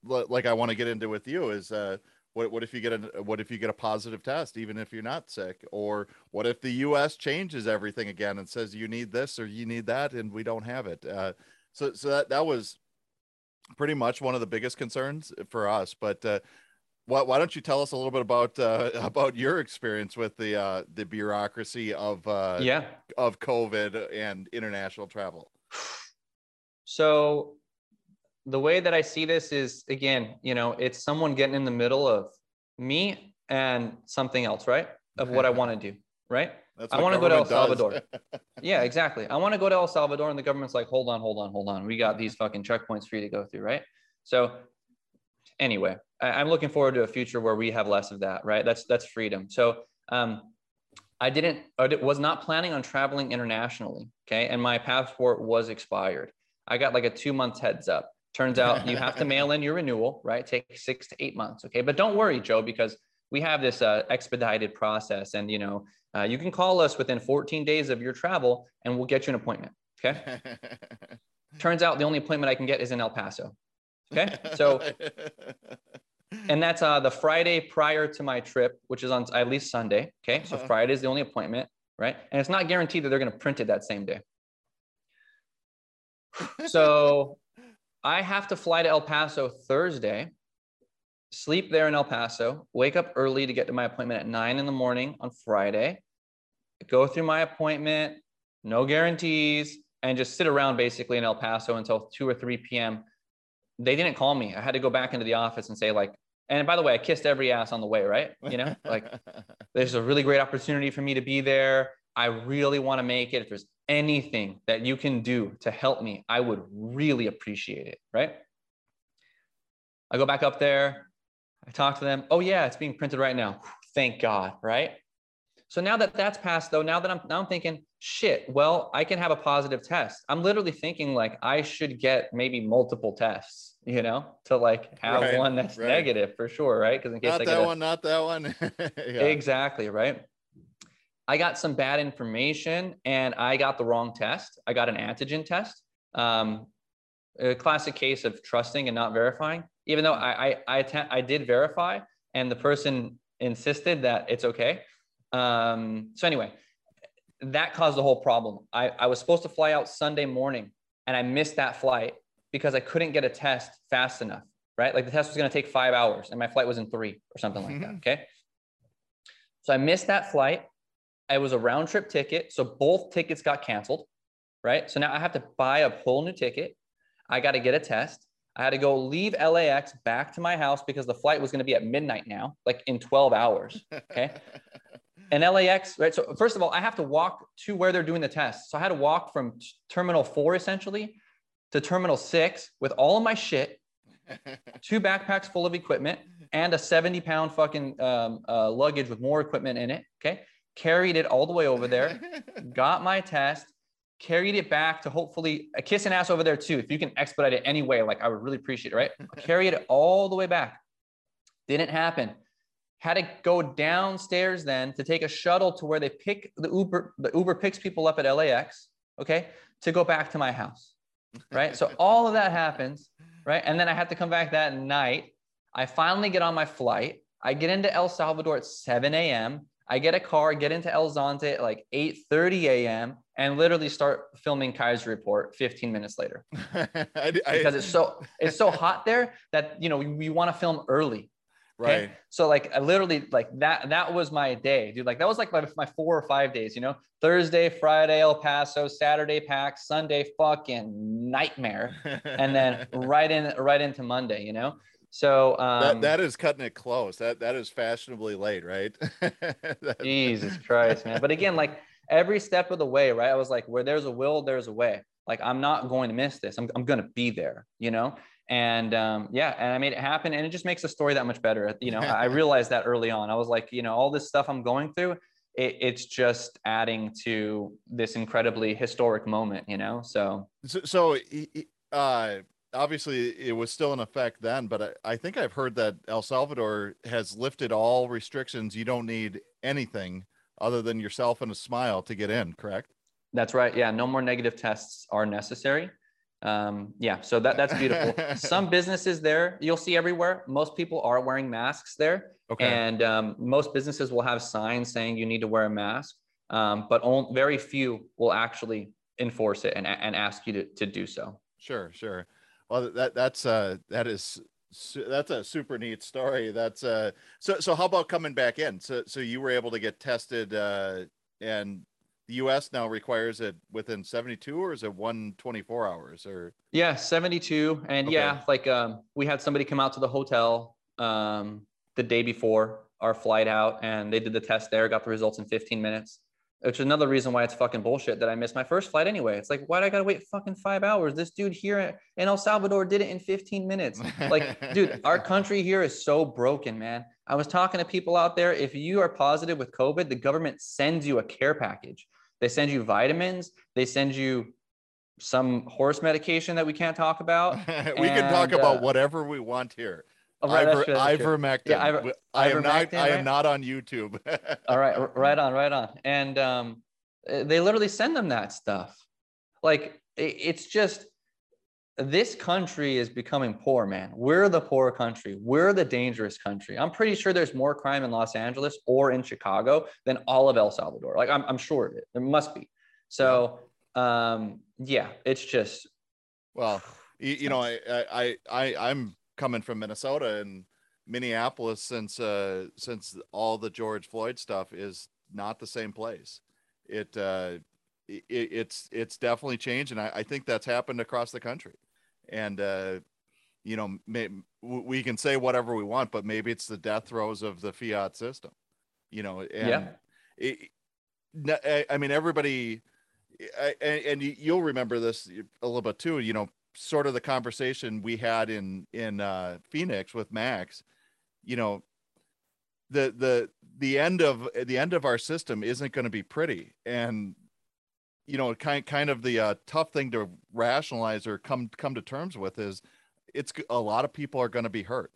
[0.04, 1.98] like i want to get into with you is uh
[2.34, 4.94] what, what if you get a what if you get a positive test even if
[4.94, 5.66] you're not sick?
[5.72, 9.66] Or what if the us changes everything again and says you need this or you
[9.66, 11.06] need that and we don't have it?
[11.06, 11.34] Uh,
[11.74, 12.80] so so that, that was
[13.78, 15.94] pretty much one of the biggest concerns for us.
[15.94, 16.40] But uh,
[17.06, 20.38] why, why don't you tell us a little bit about uh, about your experience with
[20.38, 22.86] the uh, the bureaucracy of uh, yeah.
[23.18, 25.52] of covid and international travel?
[26.86, 27.56] So
[28.52, 31.72] the way that I see this is again, you know, it's someone getting in the
[31.72, 32.28] middle of
[32.78, 34.88] me and something else, right?
[35.18, 35.98] Of what I want to do,
[36.30, 36.52] right?
[36.92, 38.02] I want to go to El Salvador.
[38.62, 39.28] yeah, exactly.
[39.28, 41.52] I want to go to El Salvador, and the government's like, hold on, hold on,
[41.52, 41.86] hold on.
[41.86, 43.84] We got these fucking checkpoints for you to go through, right?
[44.24, 44.54] So,
[45.60, 48.66] anyway, I, am looking forward to a future where we have less of that, right?
[48.66, 49.48] That's that's freedom.
[49.50, 50.42] So, um,
[51.20, 56.32] I didn't, I was not planning on traveling internationally, okay, and my passport was expired.
[56.68, 58.10] I got like a two months heads up.
[58.34, 60.46] Turns out you have to mail in your renewal, right?
[60.46, 61.66] Take six to eight months.
[61.66, 61.82] Okay.
[61.82, 62.98] But don't worry, Joe, because
[63.30, 67.20] we have this uh, expedited process and, you know, uh, you can call us within
[67.20, 69.74] 14 days of your travel and we'll get you an appointment.
[70.04, 70.40] Okay.
[71.60, 73.56] Turns out the only appointment I can get is in El Paso.
[74.12, 74.38] Okay.
[74.56, 74.82] So,
[76.50, 80.12] and that's uh, the Friday prior to my trip, which is on at least Sunday.
[80.24, 80.44] Okay.
[80.46, 82.18] So Friday is the only appointment, right?
[82.32, 84.22] And it's not guaranteed that they're going to print it that same day.
[86.68, 87.38] So
[88.04, 90.32] I have to fly to El Paso Thursday,
[91.32, 94.58] sleep there in El Paso, wake up early to get to my appointment at nine
[94.58, 96.00] in the morning on Friday,
[96.88, 98.18] go through my appointment,
[98.64, 103.04] no guarantees, and just sit around basically in El Paso until 2 or 3 p.m.
[103.78, 104.56] They didn't call me.
[104.56, 106.14] I had to go back into the office and say, like,
[106.50, 108.32] and by the way, I kissed every ass on the way, right?
[108.50, 109.06] You know, like
[109.74, 111.92] there's a really great opportunity for me to be there.
[112.16, 113.44] I really want to make it.
[113.44, 118.00] If there's anything that you can do to help me, I would really appreciate it.
[118.14, 118.36] Right.
[120.10, 121.08] I go back up there.
[121.68, 122.24] I talk to them.
[122.32, 123.62] Oh, yeah, it's being printed right now.
[123.94, 124.54] Thank God.
[124.64, 124.92] Right.
[125.68, 129.04] So now that that's passed, though, now that I'm now I'm thinking, shit, well, I
[129.04, 130.24] can have a positive test.
[130.28, 135.22] I'm literally thinking like I should get maybe multiple tests, you know, to like have
[135.22, 135.88] right, one that's right.
[135.88, 137.02] negative for sure, right?
[137.02, 138.56] Because in case not I that a, one, not that one.
[138.80, 139.22] yeah.
[139.36, 140.24] Exactly, right.
[141.28, 144.60] I got some bad information and I got the wrong test.
[144.68, 145.82] I got an antigen test.
[146.16, 146.68] Um,
[147.40, 149.64] a classic case of trusting and not verifying.
[149.88, 152.00] Even though I I I, att- I did verify
[152.34, 154.82] and the person insisted that it's okay.
[155.32, 156.52] Um, so anyway,
[157.42, 158.60] that caused the whole problem.
[158.72, 160.72] I, I was supposed to fly out Sunday morning
[161.08, 162.14] and I missed that flight
[162.52, 164.44] because I couldn't get a test fast enough,
[164.78, 164.94] right?
[164.94, 167.22] Like the test was going to take five hours and my flight was in three
[167.36, 167.84] or something like mm-hmm.
[167.84, 167.96] that.
[167.96, 168.24] Okay.
[169.64, 170.64] So I missed that flight.
[171.34, 172.52] It was a round trip ticket.
[172.54, 174.06] So both tickets got canceled.
[174.64, 174.90] right?
[174.90, 176.76] So now I have to buy a whole new ticket.
[177.30, 178.28] I got to get a test.
[178.56, 181.60] I had to go leave LAX back to my house because the flight was going
[181.60, 183.82] to be at midnight now, like in 12 hours.
[183.94, 184.32] Okay.
[185.32, 186.14] and LAX, right?
[186.14, 188.70] So, first of all, I have to walk to where they're doing the test.
[188.70, 189.54] So, I had to walk from
[189.90, 191.16] terminal four essentially
[191.72, 193.80] to terminal six with all of my shit,
[194.82, 196.20] two backpacks full of equipment,
[196.52, 200.04] and a 70 pound fucking um, uh, luggage with more equipment in it.
[200.20, 200.42] Okay.
[200.76, 202.20] Carried it all the way over there,
[202.74, 203.68] got my test,
[204.22, 206.78] carried it back to hopefully a kiss and ass over there too.
[206.78, 209.12] If you can expedite it anyway, like I would really appreciate it, right?
[209.38, 210.80] Carried it all the way back.
[211.68, 212.32] Didn't happen.
[213.00, 217.16] Had to go downstairs then to take a shuttle to where they pick the Uber,
[217.18, 219.48] the Uber picks people up at LAX, okay,
[219.82, 220.94] to go back to my house,
[221.52, 221.76] right?
[221.76, 223.10] so all of that happens,
[223.46, 223.64] right?
[223.66, 225.34] And then I had to come back that night.
[225.74, 227.24] I finally get on my flight.
[227.42, 229.66] I get into El Salvador at 7 a.m.
[229.92, 233.18] I get a car, get into El Zonte at like 8:30 a.m.
[233.38, 236.46] and literally start filming Keiser Report 15 minutes later.
[236.74, 240.48] I, I, because it's so it's so hot there that you know we, we want
[240.48, 241.30] to film early.
[241.82, 242.00] Okay?
[242.00, 242.12] Right.
[242.30, 245.06] So like I literally like that that was my day, dude.
[245.06, 246.96] Like that was like my, my four or five days, you know.
[247.20, 252.22] Thursday, Friday, El Paso, Saturday pack, Sunday fucking nightmare.
[252.24, 254.78] and then right in right into Monday, you know.
[255.12, 257.18] So um, that, that is cutting it close.
[257.18, 258.96] That that is fashionably late, right?
[260.02, 261.20] Jesus Christ, man.
[261.20, 263.30] But again, like every step of the way, right?
[263.30, 265.02] I was like, where there's a will, there's a way.
[265.28, 266.58] Like I'm not going to miss this.
[266.58, 268.16] I'm I'm gonna be there, you know.
[268.50, 271.26] And um, yeah, and I made it happen, and it just makes the story that
[271.26, 271.76] much better.
[271.82, 273.30] You know, I realized that early on.
[273.30, 275.12] I was like, you know, all this stuff I'm going through,
[275.56, 279.66] it, it's just adding to this incredibly historic moment.
[279.68, 281.18] You know, so so, so
[281.92, 282.38] uh
[282.74, 286.22] obviously it was still in effect then, but I, I, think I've heard that El
[286.22, 288.76] Salvador has lifted all restrictions.
[288.76, 290.26] You don't need anything
[290.60, 292.92] other than yourself and a smile to get in, correct?
[293.34, 293.76] That's right.
[293.76, 295.90] Yeah, no more negative tests are necessary.
[296.44, 298.16] Um, yeah, so that that's beautiful.
[298.36, 300.44] Some businesses there you'll see everywhere.
[300.48, 302.66] Most people are wearing masks there, okay.
[302.66, 306.16] and um, most businesses will have signs saying you need to wear a mask.
[306.50, 310.86] Um, but only, very few will actually enforce it and, and ask you to, to
[310.86, 311.40] do so.
[311.58, 312.28] Sure, sure.
[312.72, 314.40] Well, that that's uh that is
[314.96, 316.52] that's a super neat story.
[316.52, 317.12] That's uh
[317.42, 318.80] so so how about coming back in?
[318.80, 321.00] So so you were able to get tested uh
[321.42, 321.82] and
[322.30, 327.84] the US now requires it within 72 or is it 124 hours or Yeah, 72
[327.90, 328.14] and okay.
[328.14, 331.68] yeah, like um we had somebody come out to the hotel um
[331.98, 335.40] the day before our flight out and they did the test there, got the results
[335.40, 336.22] in 15 minutes
[336.62, 339.38] which is another reason why it's fucking bullshit that I missed my first flight anyway.
[339.38, 341.16] It's like, why do I gotta wait fucking five hours?
[341.16, 344.00] This dude here in El Salvador did it in 15 minutes.
[344.30, 347.06] Like, dude, our country here is so broken, man.
[347.26, 348.54] I was talking to people out there.
[348.54, 352.08] If you are positive with COVID, the government sends you a care package.
[352.42, 354.54] They send you vitamins, they send you
[355.20, 357.56] some horse medication that we can't talk about.
[357.68, 360.06] we and, can talk about uh, whatever we want here.
[360.44, 361.62] Oh, right, Iver, ivermectin.
[361.68, 362.94] Yeah, Iver, I am not.
[362.94, 364.20] I am not on YouTube.
[364.68, 365.90] All right, right on, right on.
[366.04, 366.82] And um,
[367.28, 368.96] eh, they literally send them that stuff.
[369.62, 371.06] Like it's just
[371.98, 374.12] this country is becoming poor, man.
[374.16, 375.38] We're the poor country.
[375.40, 376.78] We're the dangerous country.
[376.78, 380.58] I'm pretty sure there's more crime in Los Angeles or in Chicago than all of
[380.58, 381.16] El Salvador.
[381.16, 382.06] Like I'm, I'm sure of it.
[382.14, 382.68] There must be.
[383.10, 383.60] So
[383.96, 385.88] um, yeah, it's just.
[386.56, 386.82] Well,
[387.20, 390.66] you, you know, I, I, I, I'm coming from Minnesota and
[391.08, 396.42] Minneapolis since uh since all the George Floyd stuff is not the same place.
[396.88, 397.58] It uh
[398.08, 401.76] it, it's it's definitely changed and I, I think that's happened across the country.
[402.30, 403.00] And uh
[403.64, 404.30] you know may,
[404.62, 408.16] we can say whatever we want but maybe it's the death throes of the fiat
[408.16, 408.52] system.
[409.10, 409.88] You know, and yeah.
[410.38, 410.70] It,
[411.90, 412.82] I mean everybody
[413.82, 415.30] and you'll remember this
[415.62, 419.58] a little bit too, you know, sort of the conversation we had in in uh,
[419.70, 420.84] Phoenix with Max,
[421.44, 421.84] you know,
[422.90, 426.74] the the the end of the end of our system isn't going to be pretty,
[426.86, 427.36] and
[428.28, 432.02] you know, kind kind of the uh, tough thing to rationalize or come come to
[432.02, 432.82] terms with is
[433.34, 435.12] it's a lot of people are going to be hurt,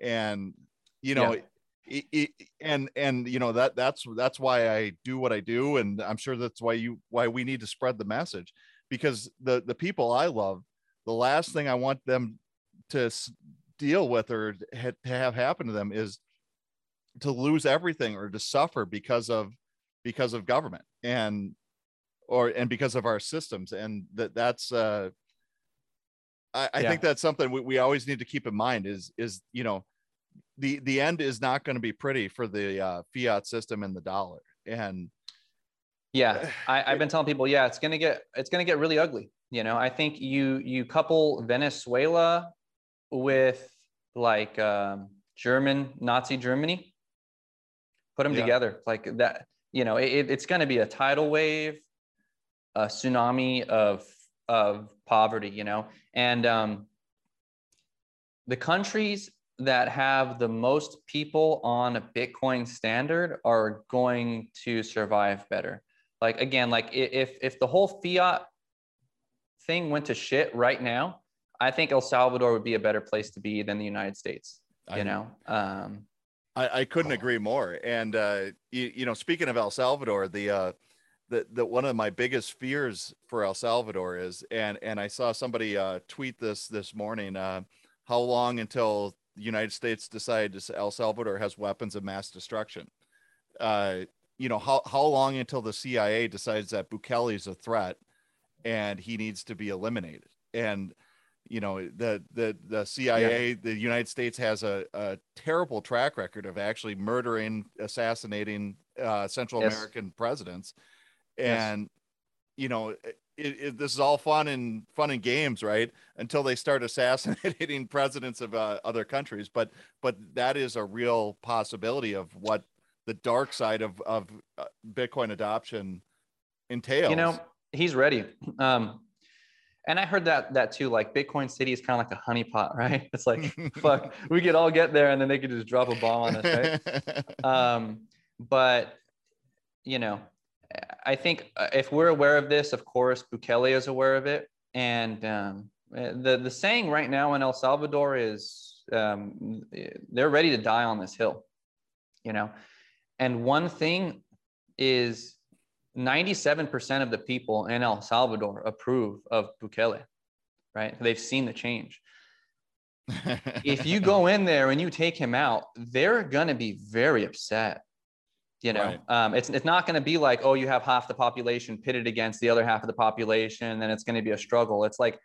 [0.00, 0.54] and
[1.02, 1.34] you know.
[1.34, 1.40] Yeah.
[1.86, 2.30] It, it,
[2.62, 6.16] and and you know that that's that's why I do what I do, and I'm
[6.16, 8.54] sure that's why you why we need to spread the message
[8.88, 10.64] because the the people I love
[11.06, 12.38] the last thing I want them
[12.90, 13.10] to
[13.78, 16.18] deal with or to have happen to them is
[17.20, 19.52] to lose everything or to suffer because of
[20.02, 21.54] because of government and
[22.28, 25.10] or and because of our systems and that that's uh
[26.52, 26.88] i, I yeah.
[26.88, 29.84] think that's something we, we always need to keep in mind is is you know
[30.58, 33.94] the the end is not going to be pretty for the uh, fiat system and
[33.94, 35.10] the dollar and
[36.14, 39.30] Yeah, I, I've been telling people, yeah, it's gonna get it's gonna get really ugly.
[39.54, 42.50] You know, I think you you couple Venezuela
[43.12, 43.62] with
[44.16, 46.92] like um, German Nazi Germany,
[48.16, 48.40] put them Yeah.
[48.40, 49.46] together like that.
[49.70, 51.78] You know, it, it's going to be a tidal wave,
[52.74, 54.04] a tsunami of
[54.48, 55.50] of poverty.
[55.50, 56.86] You know, and um,
[58.48, 59.30] the countries
[59.60, 65.80] that have the most people on a Bitcoin standard are going to survive better.
[66.20, 68.46] Like again, like if if the whole fiat
[69.66, 71.20] thing went to shit right now,
[71.60, 74.60] I think El Salvador would be a better place to be than the United States.
[74.90, 76.06] You I- know, um,
[76.56, 77.78] I, I couldn't agree more.
[77.82, 80.72] And uh, you, you know, speaking of El Salvador, the uh,
[81.28, 85.32] the the one of my biggest fears for El Salvador is, and and I saw
[85.32, 87.34] somebody uh, tweet this this morning.
[87.36, 87.62] Uh,
[88.04, 92.90] how long until the United States decides El Salvador has weapons of mass destruction?
[93.58, 94.00] Uh,
[94.38, 97.96] you know, how how long until the CIA decides that Bukele is a threat
[98.64, 100.28] and he needs to be eliminated?
[100.52, 100.94] And
[101.48, 106.46] you know the the the CIA, the United States has a, a terrible track record
[106.46, 109.74] of actually murdering, assassinating uh, Central Yes.
[109.74, 110.74] American presidents,
[111.36, 111.60] Yes.
[111.60, 111.90] and
[112.56, 115.90] you know it, it, this is all fun and fun and games, right?
[116.16, 121.36] Until they start assassinating presidents of uh, other countries, but but that is a real
[121.42, 122.64] possibility of what
[123.06, 126.00] the dark side of of uh, Bitcoin adoption
[126.70, 127.10] entails.
[127.10, 127.38] you know,
[127.74, 128.24] he's ready.
[128.58, 129.00] Um,
[129.86, 130.88] and I heard that that too.
[130.88, 133.08] Like Bitcoin City is kind of like a honeypot, right?
[133.12, 135.94] It's like fuck, we could all get there, and then they could just drop a
[135.96, 137.44] bomb on us, right?
[137.44, 138.00] um,
[138.38, 138.98] but
[139.84, 140.20] you know,
[141.04, 144.48] I think uh, if we're aware of this, of course, Bukele is aware of it,
[144.72, 149.62] and um, the the saying right now in El Salvador is um,
[150.10, 151.44] they're ready to die on this hill,
[152.24, 152.50] you know,
[153.18, 154.22] and one thing
[154.78, 155.34] is
[155.96, 160.02] 97% of the people in El Salvador approve of Bukele,
[160.74, 160.96] right?
[161.00, 162.00] They've seen the change
[163.64, 167.24] if you go in there and you take him out, they're going to be very
[167.24, 167.82] upset.
[168.62, 169.00] You know, Right.
[169.08, 172.06] um, it's it's not going to be like, oh, you have half the population pitted
[172.06, 174.84] against the other half of the population, and then it's going to be a struggle.
[174.84, 175.18] It's like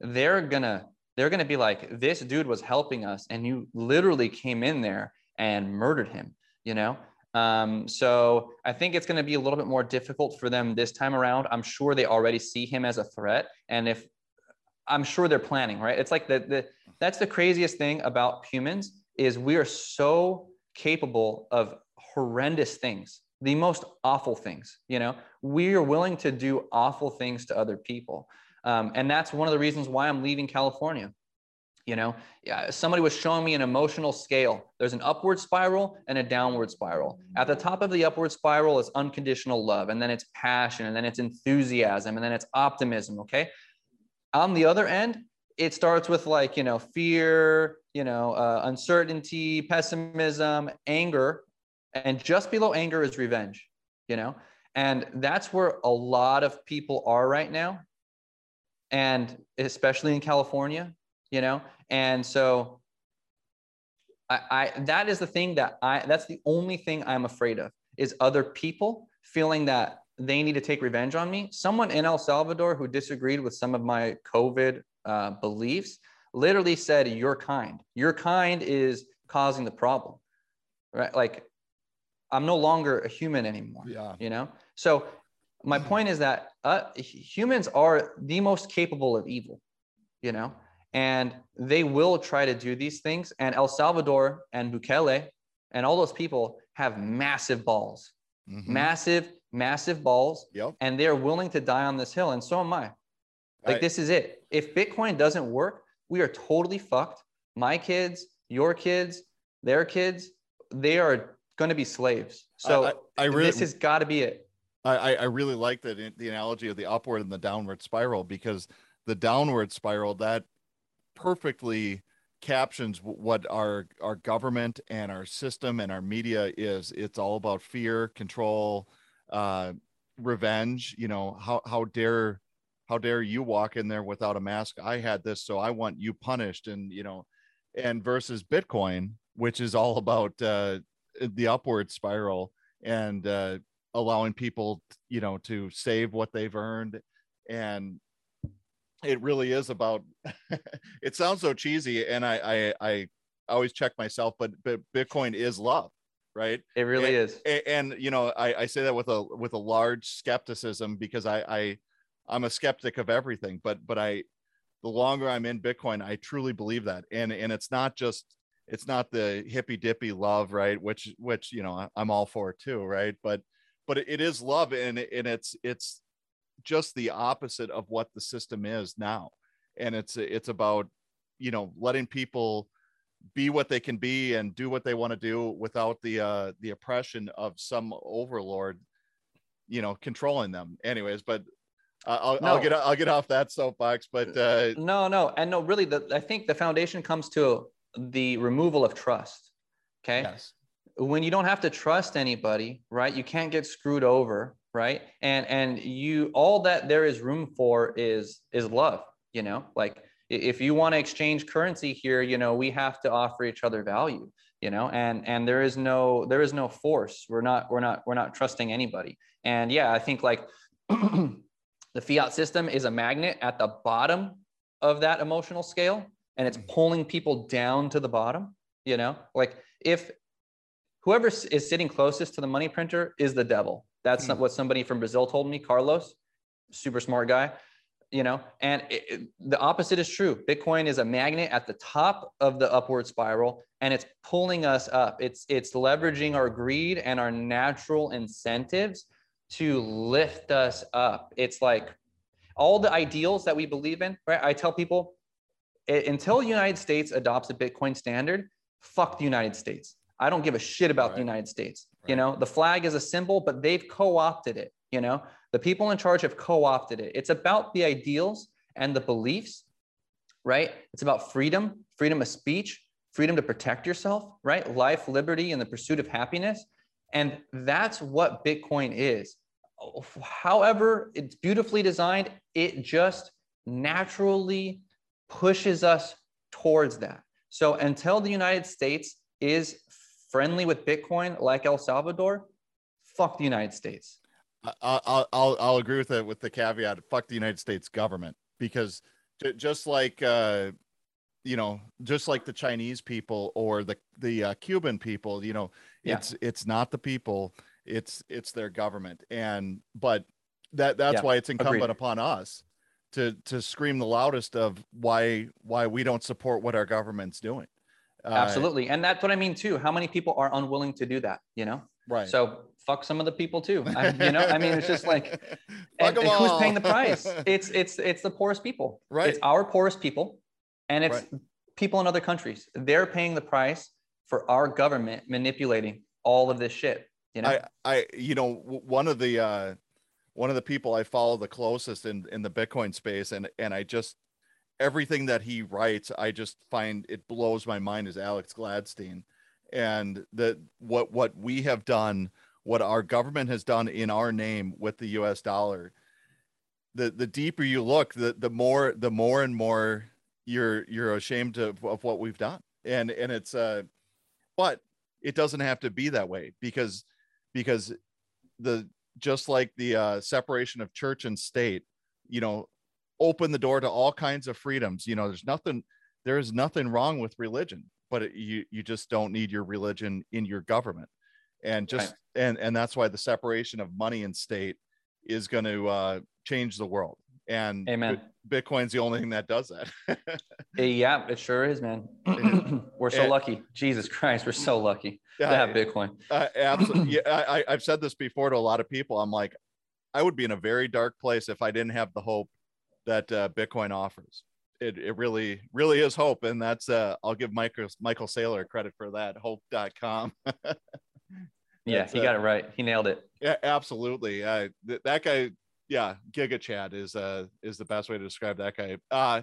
[0.00, 0.86] they're gonna
[1.18, 5.12] they're gonna be like, this dude was helping us, and you literally came in there
[5.38, 6.34] and murdered him.
[6.64, 6.96] You know.
[7.36, 10.74] Um, so I think it's going to be a little bit more difficult for them
[10.74, 11.46] this time around.
[11.50, 14.06] I'm sure they already see him as a threat, and if
[14.88, 15.98] I'm sure they're planning, right?
[15.98, 16.66] It's like the the
[17.00, 23.54] that's the craziest thing about humans is we are so capable of horrendous things the
[23.54, 28.28] most awful things you know we are willing to do awful things to other people
[28.64, 31.12] um, and that's one of the reasons why i'm leaving california
[31.86, 32.14] you know?
[32.44, 36.70] Yeah, somebody was showing me an emotional scale there's an upward spiral and a downward
[36.70, 37.18] spiral.
[37.36, 40.94] At the top of the upward spiral is unconditional love and then it's passion and
[40.94, 43.48] then it's enthusiasm and then it's optimism okay?
[44.34, 45.18] On the other end
[45.56, 51.44] it starts with like you know fear you know uh, uncertainty pessimism anger
[51.94, 53.66] and just below anger is revenge
[54.08, 54.34] you know?
[54.74, 57.80] And that's where a lot of people are right now
[58.90, 60.92] and especially in california
[61.30, 61.62] you know?
[61.90, 62.80] And so
[64.28, 67.70] I, I that is the thing that i that's the only thing i'm afraid of
[67.96, 71.48] is other people feeling that they need to take revenge on me.
[71.52, 75.98] Someone in el salvador who disagreed with some of my covid uh, beliefs
[76.32, 77.80] literally said you're kind.
[77.94, 80.16] Your kind is causing the problem.
[80.92, 81.14] Right?
[81.14, 81.44] Like
[82.32, 84.14] i'm no longer a human anymore yeah.
[84.18, 84.48] you know?
[84.74, 85.06] So
[85.64, 89.60] my point is that uh, humans are the most capable of evil
[90.22, 90.52] you know
[90.92, 93.32] and they will try to do these things.
[93.38, 95.28] And el salvador and bukele
[95.72, 98.12] and all those people have massive balls
[98.48, 98.68] Mhm.
[98.68, 100.46] massive massive balls.
[100.52, 100.74] Yep.
[100.80, 102.92] and they're willing to die on this hill and so am i.
[103.66, 104.44] Like this is it.
[104.50, 107.22] If bitcoin doesn't work we are totally fucked.
[107.56, 109.22] My kids your kids
[109.62, 110.30] their kids
[110.74, 112.44] they are going to be slaves.
[112.56, 114.48] So I, I, I really, this has got to be it.
[114.84, 118.68] I, I- really like the the analogy of the upward and the downward spiral because
[119.06, 120.44] the downward spiral that
[121.16, 122.02] perfectly
[122.40, 126.92] captions what our our government and our system and our media is.
[126.92, 128.88] It's all about fear, control,
[129.30, 129.72] uh,
[130.18, 130.94] revenge.
[130.98, 132.40] You know how how dare
[132.88, 134.76] how dare you walk in there without a mask?
[134.82, 136.68] I had this, so I want you punished.
[136.68, 137.26] And you know,
[137.76, 140.78] and versus Bitcoin, which is all about uh,
[141.20, 142.52] the upward spiral
[142.84, 143.58] and uh,
[143.94, 147.00] allowing people you know to save what they've earned
[147.48, 148.00] and
[149.06, 150.02] it really is about
[151.02, 153.08] it sounds so cheesy and I, I i
[153.48, 155.90] always check myself but but bitcoin is love
[156.36, 156.60] right?
[156.76, 157.40] It really and, is.
[157.46, 161.24] And, and you know, I, I say that with a with a large skepticism because
[161.24, 161.78] I, I
[162.28, 164.24] I'm a skeptic of everything, but but I
[164.82, 167.06] the longer I'm in Bitcoin, I truly believe that.
[167.10, 168.26] And and it's not just
[168.68, 170.80] it's not the hippy dippy love, right?
[170.80, 173.14] Which which you know I'm all for too, right?
[173.22, 173.40] But
[173.88, 176.02] but it is love, and and it's it's
[176.62, 179.30] just the opposite of what the system is now,
[179.76, 180.88] and it's it's about
[181.38, 182.68] you know letting people
[183.34, 186.52] be what they can be and do what they want to do without the uh
[186.60, 188.78] the oppression of some overlord
[189.68, 191.42] you know controlling them anyways but
[192.06, 192.48] I'll, no.
[192.48, 196.06] I'll get I'll get off that soapbox, but uh, no, no, and no, really, the,
[196.12, 197.66] I think the foundation comes to
[197.98, 199.50] the removal of trust.
[200.04, 200.22] Okay.
[200.22, 200.52] Yes.
[200.96, 203.12] When you don't have to trust anybody, right?
[203.12, 205.02] You can't get screwed over, right?
[205.22, 209.02] And and you all that there is room for is is love.
[209.32, 213.10] You know, like if you want to exchange currency here, you know, we have to
[213.10, 214.30] offer each other value.
[214.60, 217.26] You know, and and there is no there is no force.
[217.28, 219.18] We're not we're not we're not trusting anybody.
[219.42, 220.46] And yeah, I think like.
[221.96, 224.32] The fiat system is a magnet at the bottom
[224.82, 226.04] of that emotional scale
[226.36, 226.68] and it's mm.
[226.68, 228.54] pulling people down to the bottom,
[228.84, 229.16] you know?
[229.34, 230.10] Like if
[231.04, 233.85] whoever is sitting closest to the money printer is the devil.
[234.06, 234.38] That's mm.
[234.38, 236.14] what somebody from Brazil told me, Carlos,
[236.70, 237.50] super smart guy,
[238.12, 238.40] you know?
[238.60, 240.38] And it, it, the opposite is true.
[240.48, 244.88] Bitcoin is a magnet at the top of the upward spiral and it's pulling us
[244.92, 245.20] up.
[245.20, 249.06] It's it's leveraging our greed and our natural incentives
[249.50, 251.34] to lift us up.
[251.36, 251.88] It's like
[252.56, 254.40] all the ideals that we believe in, right?
[254.40, 255.14] I tell people
[255.88, 258.50] until the United States adopts a Bitcoin standard,
[258.82, 259.96] fuck the United States.
[260.20, 261.16] I don't give a shit about right.
[261.16, 261.88] the United States.
[262.06, 262.10] Right.
[262.10, 264.72] You know, the flag is a symbol, but they've co-opted it.
[264.92, 267.12] You know, the people in charge have co-opted it.
[267.14, 269.64] It's about the ideals and the beliefs,
[270.44, 270.72] right?
[270.92, 272.82] It's about freedom, freedom of speech,
[273.12, 274.76] freedom to protect yourself, right?
[274.76, 276.64] Life, liberty, and the pursuit of happiness.
[277.12, 279.36] And that's what Bitcoin is.
[280.22, 283.30] However, it's beautifully designed, it just
[283.66, 284.80] naturally
[285.28, 286.14] pushes us
[286.52, 287.22] towards that.
[287.48, 289.80] So until the United States is
[290.36, 292.46] friendly with Bitcoin like El Salvador,
[293.16, 294.18] fuck the United States.
[294.82, 299.00] I'll, I'll, I'll agree with it with the caveat, fuck the United States government, because
[299.56, 300.72] just like, uh,
[301.44, 305.70] you know, just like the Chinese people or the, the uh, Cuban people, you know,
[306.02, 306.16] yeah.
[306.16, 307.54] it's it's not the people
[307.86, 310.24] it's it's their government and but
[310.72, 311.90] that that's yeah, why it's incumbent agreed.
[311.90, 312.62] upon us
[313.12, 317.66] to to scream the loudest of why why we don't support what our government's doing
[318.34, 318.88] absolutely.
[318.88, 319.78] And that's what i mean too.
[319.78, 321.82] How many people are unwilling to do that you know?
[322.08, 322.28] Right.
[322.28, 323.84] So fuck some of the people too.
[323.96, 325.42] I, you know i mean it's just like
[326.00, 327.26] and, and who's paying the price?
[327.46, 329.00] It's it's it's the poorest people.
[329.10, 329.28] Right.
[329.28, 330.38] It's our poorest people
[330.88, 331.40] and it's right.
[331.76, 332.68] people in other countries.
[332.74, 333.90] They're paying the price
[334.26, 337.08] for our government manipulating all of this shit.
[337.34, 339.74] You know, I, I, you know, one of the, uh,
[340.32, 343.72] one of the people I follow the closest in, in the Bitcoin space, and and
[343.72, 344.16] I just
[344.80, 349.22] everything that he writes, I just find it blows my mind is Alex Gladstein,
[349.72, 352.30] and that what what we have done,
[352.64, 355.40] what our government has done in our name with the U.S.
[355.40, 355.92] dollar.
[356.94, 360.06] The the deeper you look, the the more the more and more
[360.44, 363.82] you're you're ashamed of, of what we've done, and and it's uh,
[364.56, 364.80] but
[365.22, 367.04] it doesn't have to be that way because
[367.52, 367.92] because
[368.58, 371.82] the just like the uh, separation of church and state
[372.28, 372.68] you know
[373.20, 375.82] open the door to all kinds of freedoms you know there's nothing
[376.24, 380.44] there's nothing wrong with religion but it, you you just don't need your religion in
[380.44, 381.08] your government
[381.64, 382.42] and just right.
[382.42, 384.76] and and that's why the separation of money and state
[385.24, 388.20] is going to uh, change the world and Amen.
[388.48, 390.18] Bitcoin's the only thing that does that.
[390.76, 392.08] yeah, it sure is, man.
[392.98, 393.62] we're so and, lucky.
[393.74, 396.16] Jesus Christ, we're so lucky to have Bitcoin.
[396.30, 397.14] Uh, absolutely.
[397.26, 399.20] yeah, I, I've said this before to a lot of people.
[399.20, 399.54] I'm like,
[400.14, 402.48] I would be in a very dark place if I didn't have the hope
[403.06, 404.42] that uh, Bitcoin offers.
[404.80, 406.44] It, it really, really is hope.
[406.44, 410.32] And that's, uh, I'll give Michael, Michael Saylor credit for that, hope.com.
[411.86, 412.68] yeah, he got it right.
[412.76, 413.26] He nailed it.
[413.40, 414.44] Yeah, absolutely.
[414.44, 415.50] Uh, th- that guy,
[415.88, 418.96] yeah, Giga Chad is uh is the best way to describe that guy.
[419.10, 419.42] Uh,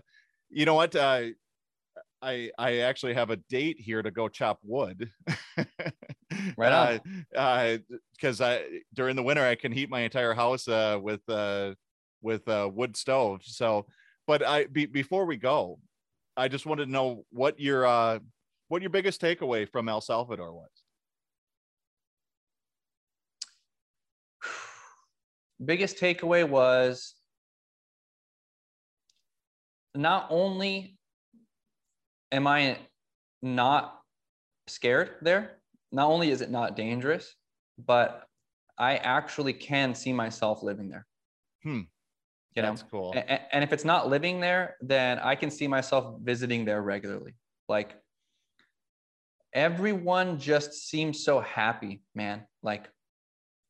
[0.49, 0.95] you know what?
[0.95, 1.27] Uh,
[2.21, 5.09] I I actually have a date here to go chop wood.
[6.57, 7.25] right on.
[7.35, 7.77] Uh,
[8.13, 11.73] because uh, I during the winter I can heat my entire house uh with uh
[12.23, 13.41] with a wood stove.
[13.43, 13.85] So,
[14.25, 15.79] but I be, before we go,
[16.35, 18.19] I just wanted to know what your uh
[18.69, 20.69] what your biggest takeaway from El Salvador was.
[25.63, 27.13] biggest takeaway was
[29.93, 30.97] not only
[32.31, 32.77] am I
[33.43, 33.99] not
[34.67, 35.57] scared there,
[35.91, 37.35] not only is it not dangerous,
[37.77, 38.27] but
[38.77, 41.05] I actually can see myself living there.
[41.61, 41.81] Hmm.
[42.55, 43.11] You know, That's cool.
[43.15, 47.33] and, and if it's not living there, then I can see myself visiting there regularly.
[47.67, 47.95] Like
[49.53, 52.45] everyone just seems so happy, man.
[52.61, 52.89] Like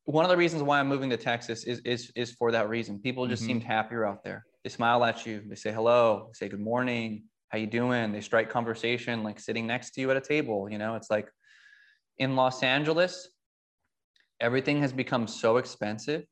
[0.04, 2.98] one of the reasons why I'm moving to Texas is is is for that reason.
[2.98, 3.46] People just Mhm.
[3.46, 4.44] seemed happier out there.
[4.62, 5.42] They smile at you.
[5.46, 6.28] They say hello.
[6.28, 7.24] They say good morning.
[7.48, 8.12] How you doing?
[8.12, 10.68] They strike conversation like sitting next to you at a table.
[10.68, 11.30] You know, it's like
[12.18, 13.30] in Los Angeles,
[14.40, 16.24] everything has become so expensive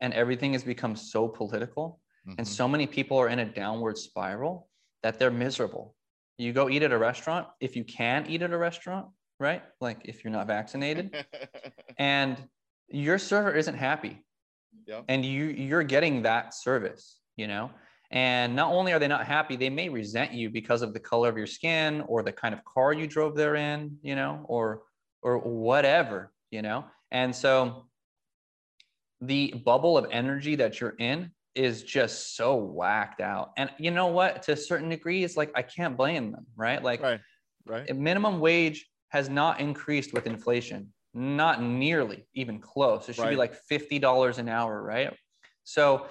[0.00, 2.46] and everything has become so political and Mhm.
[2.46, 4.68] so many people are in a downward spiral
[5.02, 5.96] that they're miserable.
[6.38, 9.62] You go eat at a restaurant, if you can eat at a restaurant, right?
[9.80, 11.14] Like if you're not vaccinated,
[11.98, 12.48] and
[12.88, 14.24] your server isn't happy.
[14.86, 15.04] Yep.
[15.08, 17.70] And you you're getting that service, you know?
[18.10, 21.28] And not only are they not happy, they may resent you because of the color
[21.28, 24.82] of your skin or the kind of car you drove there in, you know, or
[25.22, 26.86] or whatever, you know?
[27.10, 27.89] And so
[29.20, 33.50] the bubble of energy that you're in is just so whacked out.
[33.56, 34.42] And you know what?
[34.44, 36.82] To a certain degree, it's like I can't blame them, right?
[36.82, 37.20] Like right.
[37.66, 37.94] Right.
[37.94, 43.08] minimum wage has not increased with inflation, not nearly even close.
[43.08, 45.12] It should be like $50 an hour, right?
[45.64, 46.06] So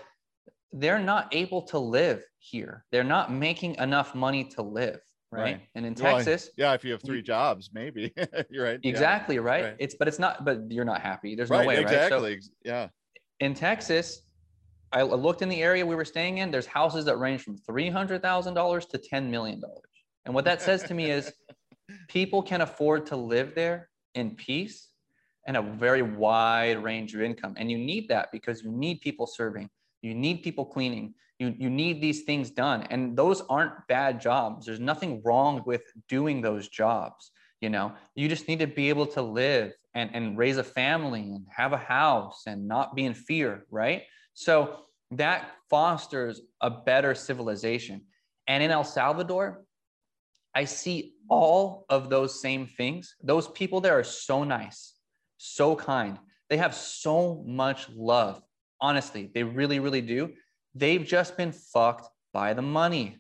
[0.72, 2.86] they're not able to live here.
[2.92, 5.00] They're not making enough money to live,
[5.32, 5.42] right?
[5.44, 5.62] Right.
[5.76, 8.14] And in Well, Texas, Yeah, if you have three jobs, maybe
[8.50, 8.80] you're right.
[8.84, 8.90] Yeah.
[8.90, 9.64] exactly, right?
[9.64, 9.76] right.
[9.80, 11.36] It's but it's not but you're not happy.
[11.36, 11.62] There's Right.
[11.62, 11.84] no way, right?
[11.86, 12.34] Exactly.
[12.34, 12.90] Ex- yeah.
[13.40, 14.22] In Texas,
[14.92, 16.52] I looked in the area we were staying in.
[16.52, 19.84] There's houses that range from three hundred thousand dollars to ten million dollars.
[20.26, 21.32] And what that says to me is,
[22.08, 24.90] people can afford to live there in peace
[25.48, 27.54] and a very wide range of income.
[27.58, 29.70] And you need that because you need people serving,
[30.02, 32.84] you need people cleaning, you you need these things done.
[32.90, 34.66] And those aren't bad jobs.
[34.66, 37.32] There's nothing wrong with doing those jobs.
[37.62, 41.22] You know, you just need to be able to live and, and raise a family
[41.22, 44.04] and have a house and not be in fear, right?
[44.34, 44.78] So
[45.12, 48.02] that fosters a better civilization.
[48.48, 49.64] And in El Salvador,
[50.56, 53.16] I see all of those same things.
[53.22, 54.94] Those people there are so nice,
[55.38, 56.18] so kind.
[56.50, 58.42] They have so much love.
[58.82, 60.34] Honestly, they really, really do.
[60.74, 63.18] They've just been fucked by the money.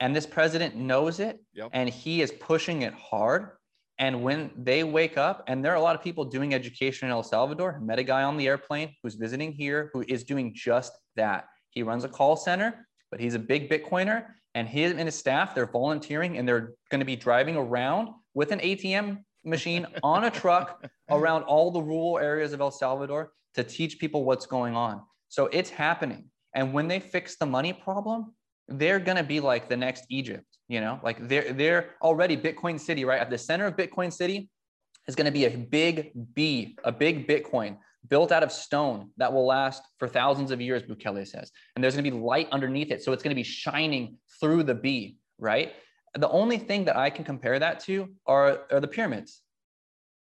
[0.00, 1.70] And this president knows it Yep.
[1.72, 3.50] and he is pushing it hard.
[3.98, 7.12] And when they wake up, and there are a lot of people doing education in
[7.12, 10.52] El Salvador, I met a guy on the airplane who's visiting here who is doing
[10.54, 11.44] just that.
[11.68, 14.24] He runs a call center, but he's a big Bitcoiner,
[14.54, 18.52] and he and his staff, they're volunteering and they're going to be driving around with
[18.52, 23.62] an ATM machine on a truck around all the rural areas of El Salvador to
[23.62, 25.02] teach people what's going on.
[25.28, 26.30] So it's happening.
[26.54, 28.34] And when they fix the money problem,
[28.70, 32.78] they're going to be like the next Egypt, you know, like they're, they're already Bitcoin
[32.78, 33.20] City, right?
[33.20, 34.48] At the center of Bitcoin City
[35.08, 39.32] is going to be a big B, a big Bitcoin built out of stone that
[39.32, 41.50] will last for thousands of years, Bukele says.
[41.74, 43.02] And there's going to be light underneath it.
[43.02, 45.72] So it's going to be shining through the B, right?
[46.16, 49.42] The only thing that I can compare that to are, are the pyramids.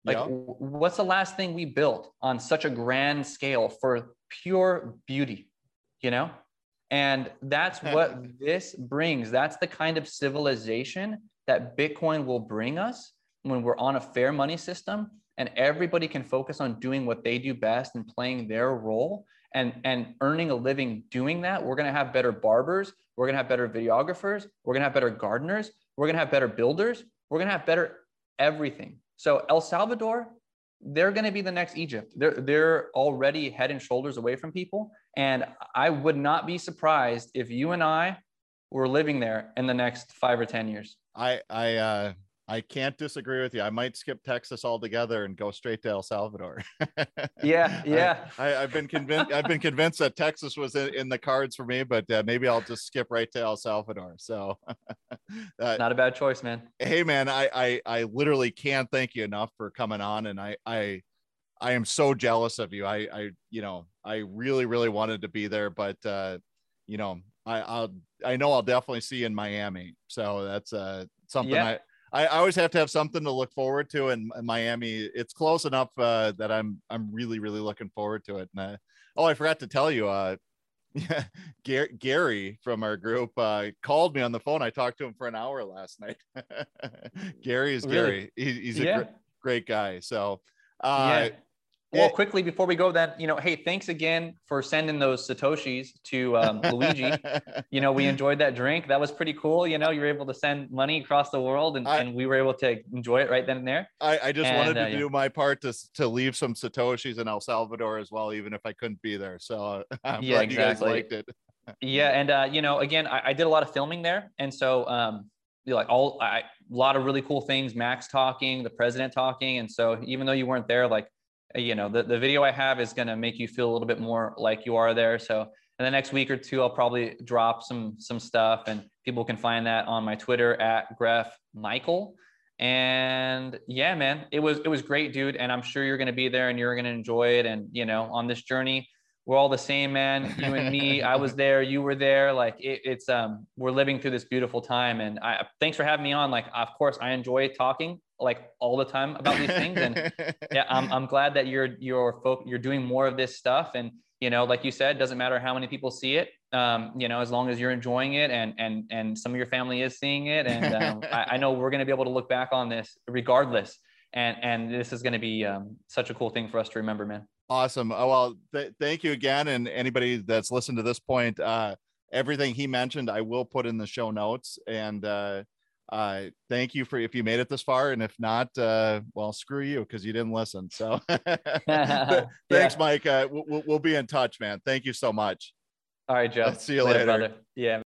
[0.06, 0.26] Like, Yeah.
[0.26, 5.50] what's the last thing we built on such a grand scale for pure beauty,
[6.02, 6.30] you know?
[6.94, 7.92] And that's hmm.
[7.92, 9.32] what this brings.
[9.32, 11.18] That's the kind of civilization
[11.48, 16.24] that Bitcoin will bring us when we're on a fair money system and everybody can
[16.24, 19.26] focus on doing what they do best and playing their role
[19.56, 21.66] and, and earning a living doing that.
[21.66, 22.94] We're going to have better barbers.
[23.18, 24.46] We're going to have better videographers.
[24.64, 25.72] We're going to have better gardeners.
[25.98, 27.04] We're going to have better builders.
[27.32, 28.02] We're going to have better
[28.38, 29.00] everything.
[29.18, 30.28] So El Salvador,
[30.80, 32.14] they're going to be the next Egypt.
[32.16, 35.46] They're they're already head and shoulders away from people, and
[35.76, 38.18] I would not be surprised if you and I
[38.72, 40.98] were living there in the next five or ten years.
[41.16, 42.14] I I uh
[42.48, 43.62] I can't disagree with you.
[43.62, 46.62] I might skip Texas altogether and go straight to El Salvador.
[47.42, 48.28] Yeah, yeah.
[48.38, 49.32] I, have been convinced.
[49.32, 52.48] I've been convinced that Texas was in, in the cards for me, but uh, maybe
[52.48, 54.16] I'll just skip right to El Salvador.
[54.18, 54.58] So,
[55.62, 56.64] uh, Not a bad choice, man.
[56.80, 60.58] hey, man, I, I I literally can't thank you enough for coming on, and I
[60.66, 61.02] I
[61.64, 62.86] I am so jealous of you.
[62.86, 66.38] I I you know I really really wanted to be there, but uh,
[66.88, 69.96] you know I I'll I know I'll definitely see you in Miami.
[70.08, 71.66] So that's uh something Yeah.
[71.66, 71.80] I.
[72.16, 75.00] I always have to have something to look forward to in in Miami.
[75.16, 78.50] It's close enough uh, that I'm I'm really really looking forward to it.
[78.56, 78.78] And uh,
[79.18, 80.36] oh, I forgot to tell you, uh,
[80.94, 81.24] yeah,
[81.68, 84.62] Gar- Gary from our group uh, called me on the phone.
[84.62, 86.18] I talked to him for an hour last night.
[87.42, 87.96] Gary is Really?
[87.96, 88.32] Gary.
[88.36, 88.98] He, he's a Yeah.
[89.04, 89.10] gr-
[89.42, 90.00] great guy.
[90.00, 90.42] So,
[90.84, 91.36] uh, yeah.
[91.94, 95.90] Well, quickly before we go, then you know, hey, thanks again for sending those satoshis
[96.06, 97.14] to um, Luigi.
[97.72, 98.88] you know, we enjoyed that drink.
[98.88, 99.68] That was pretty cool.
[99.68, 102.26] You know, you were able to send money across the world, and, I, and we
[102.26, 103.88] were able to enjoy it right then and there.
[104.02, 105.10] I, I just and, wanted to uh, do yeah.
[105.10, 108.74] my part to to leave some satoshis in El Salvador as well, even if I
[108.74, 109.38] couldn't be there.
[109.40, 110.56] So I'm yeah, glad exactly.
[110.56, 111.26] you guys liked it.
[111.82, 114.54] yeah, and uh, you know, again, I, I, did a lot of filming there, and
[114.54, 115.30] so um,
[115.66, 117.76] you know, like all I, a lot of really cool things.
[117.76, 121.08] Max talking, the president talking, and so even though you weren't there, like
[121.56, 123.88] you know, the, the video I have is going to make you feel a little
[123.88, 125.20] bit more like you are there.
[125.20, 125.42] So
[125.80, 129.38] in the next week or two, I'll probably drop some, some stuff and people can
[129.38, 132.16] find that on my Twitter at Gref Michael.
[132.60, 135.36] And yeah, man, it was, it was great, dude.
[135.36, 137.46] And I'm sure you're going to be there and you're going to enjoy it.
[137.46, 138.88] And, you know, on this journey,
[139.26, 140.36] we're all the same, man.
[140.38, 142.34] You and me, I was there, you were there.
[142.34, 145.02] Like it, it's, um, we're living through this beautiful time.
[145.02, 146.30] And I, thanks for having me on.
[146.30, 149.78] Like, of course I enjoy talking like all the time about these things.
[149.78, 150.14] And
[150.52, 153.72] yeah, I'm, I'm glad that you're, you're folk, you're doing more of this stuff.
[153.76, 156.30] And, you know, like you said, doesn't matter how many people see it.
[156.52, 159.48] Um, you know, as long as you're enjoying it and, and, and some of your
[159.48, 160.48] family is seeing it.
[160.48, 162.98] And um, I, I know we're going to be able to look back on this
[163.08, 163.78] regardless.
[164.14, 166.80] And, and this is going to be um, such a cool thing for us to
[166.80, 167.28] remember, man.
[167.50, 167.92] Awesome.
[167.92, 169.48] Oh, well, th- thank you again.
[169.48, 171.76] And anybody that's listened to this point, uh,
[172.12, 174.58] everything he mentioned, I will put in the show notes.
[174.68, 175.44] And uh,
[175.94, 177.92] uh, thank you for if you made it this far.
[177.92, 180.68] And if not, uh, well, screw you because you didn't listen.
[180.72, 182.76] So thanks, yeah.
[182.80, 183.06] Mike.
[183.06, 184.60] Uh, we'll, we'll be in touch, man.
[184.66, 185.54] Thank you so much.
[186.10, 186.54] All right, Joe.
[186.58, 187.06] see you later.
[187.06, 187.34] later.
[187.56, 187.80] Yeah.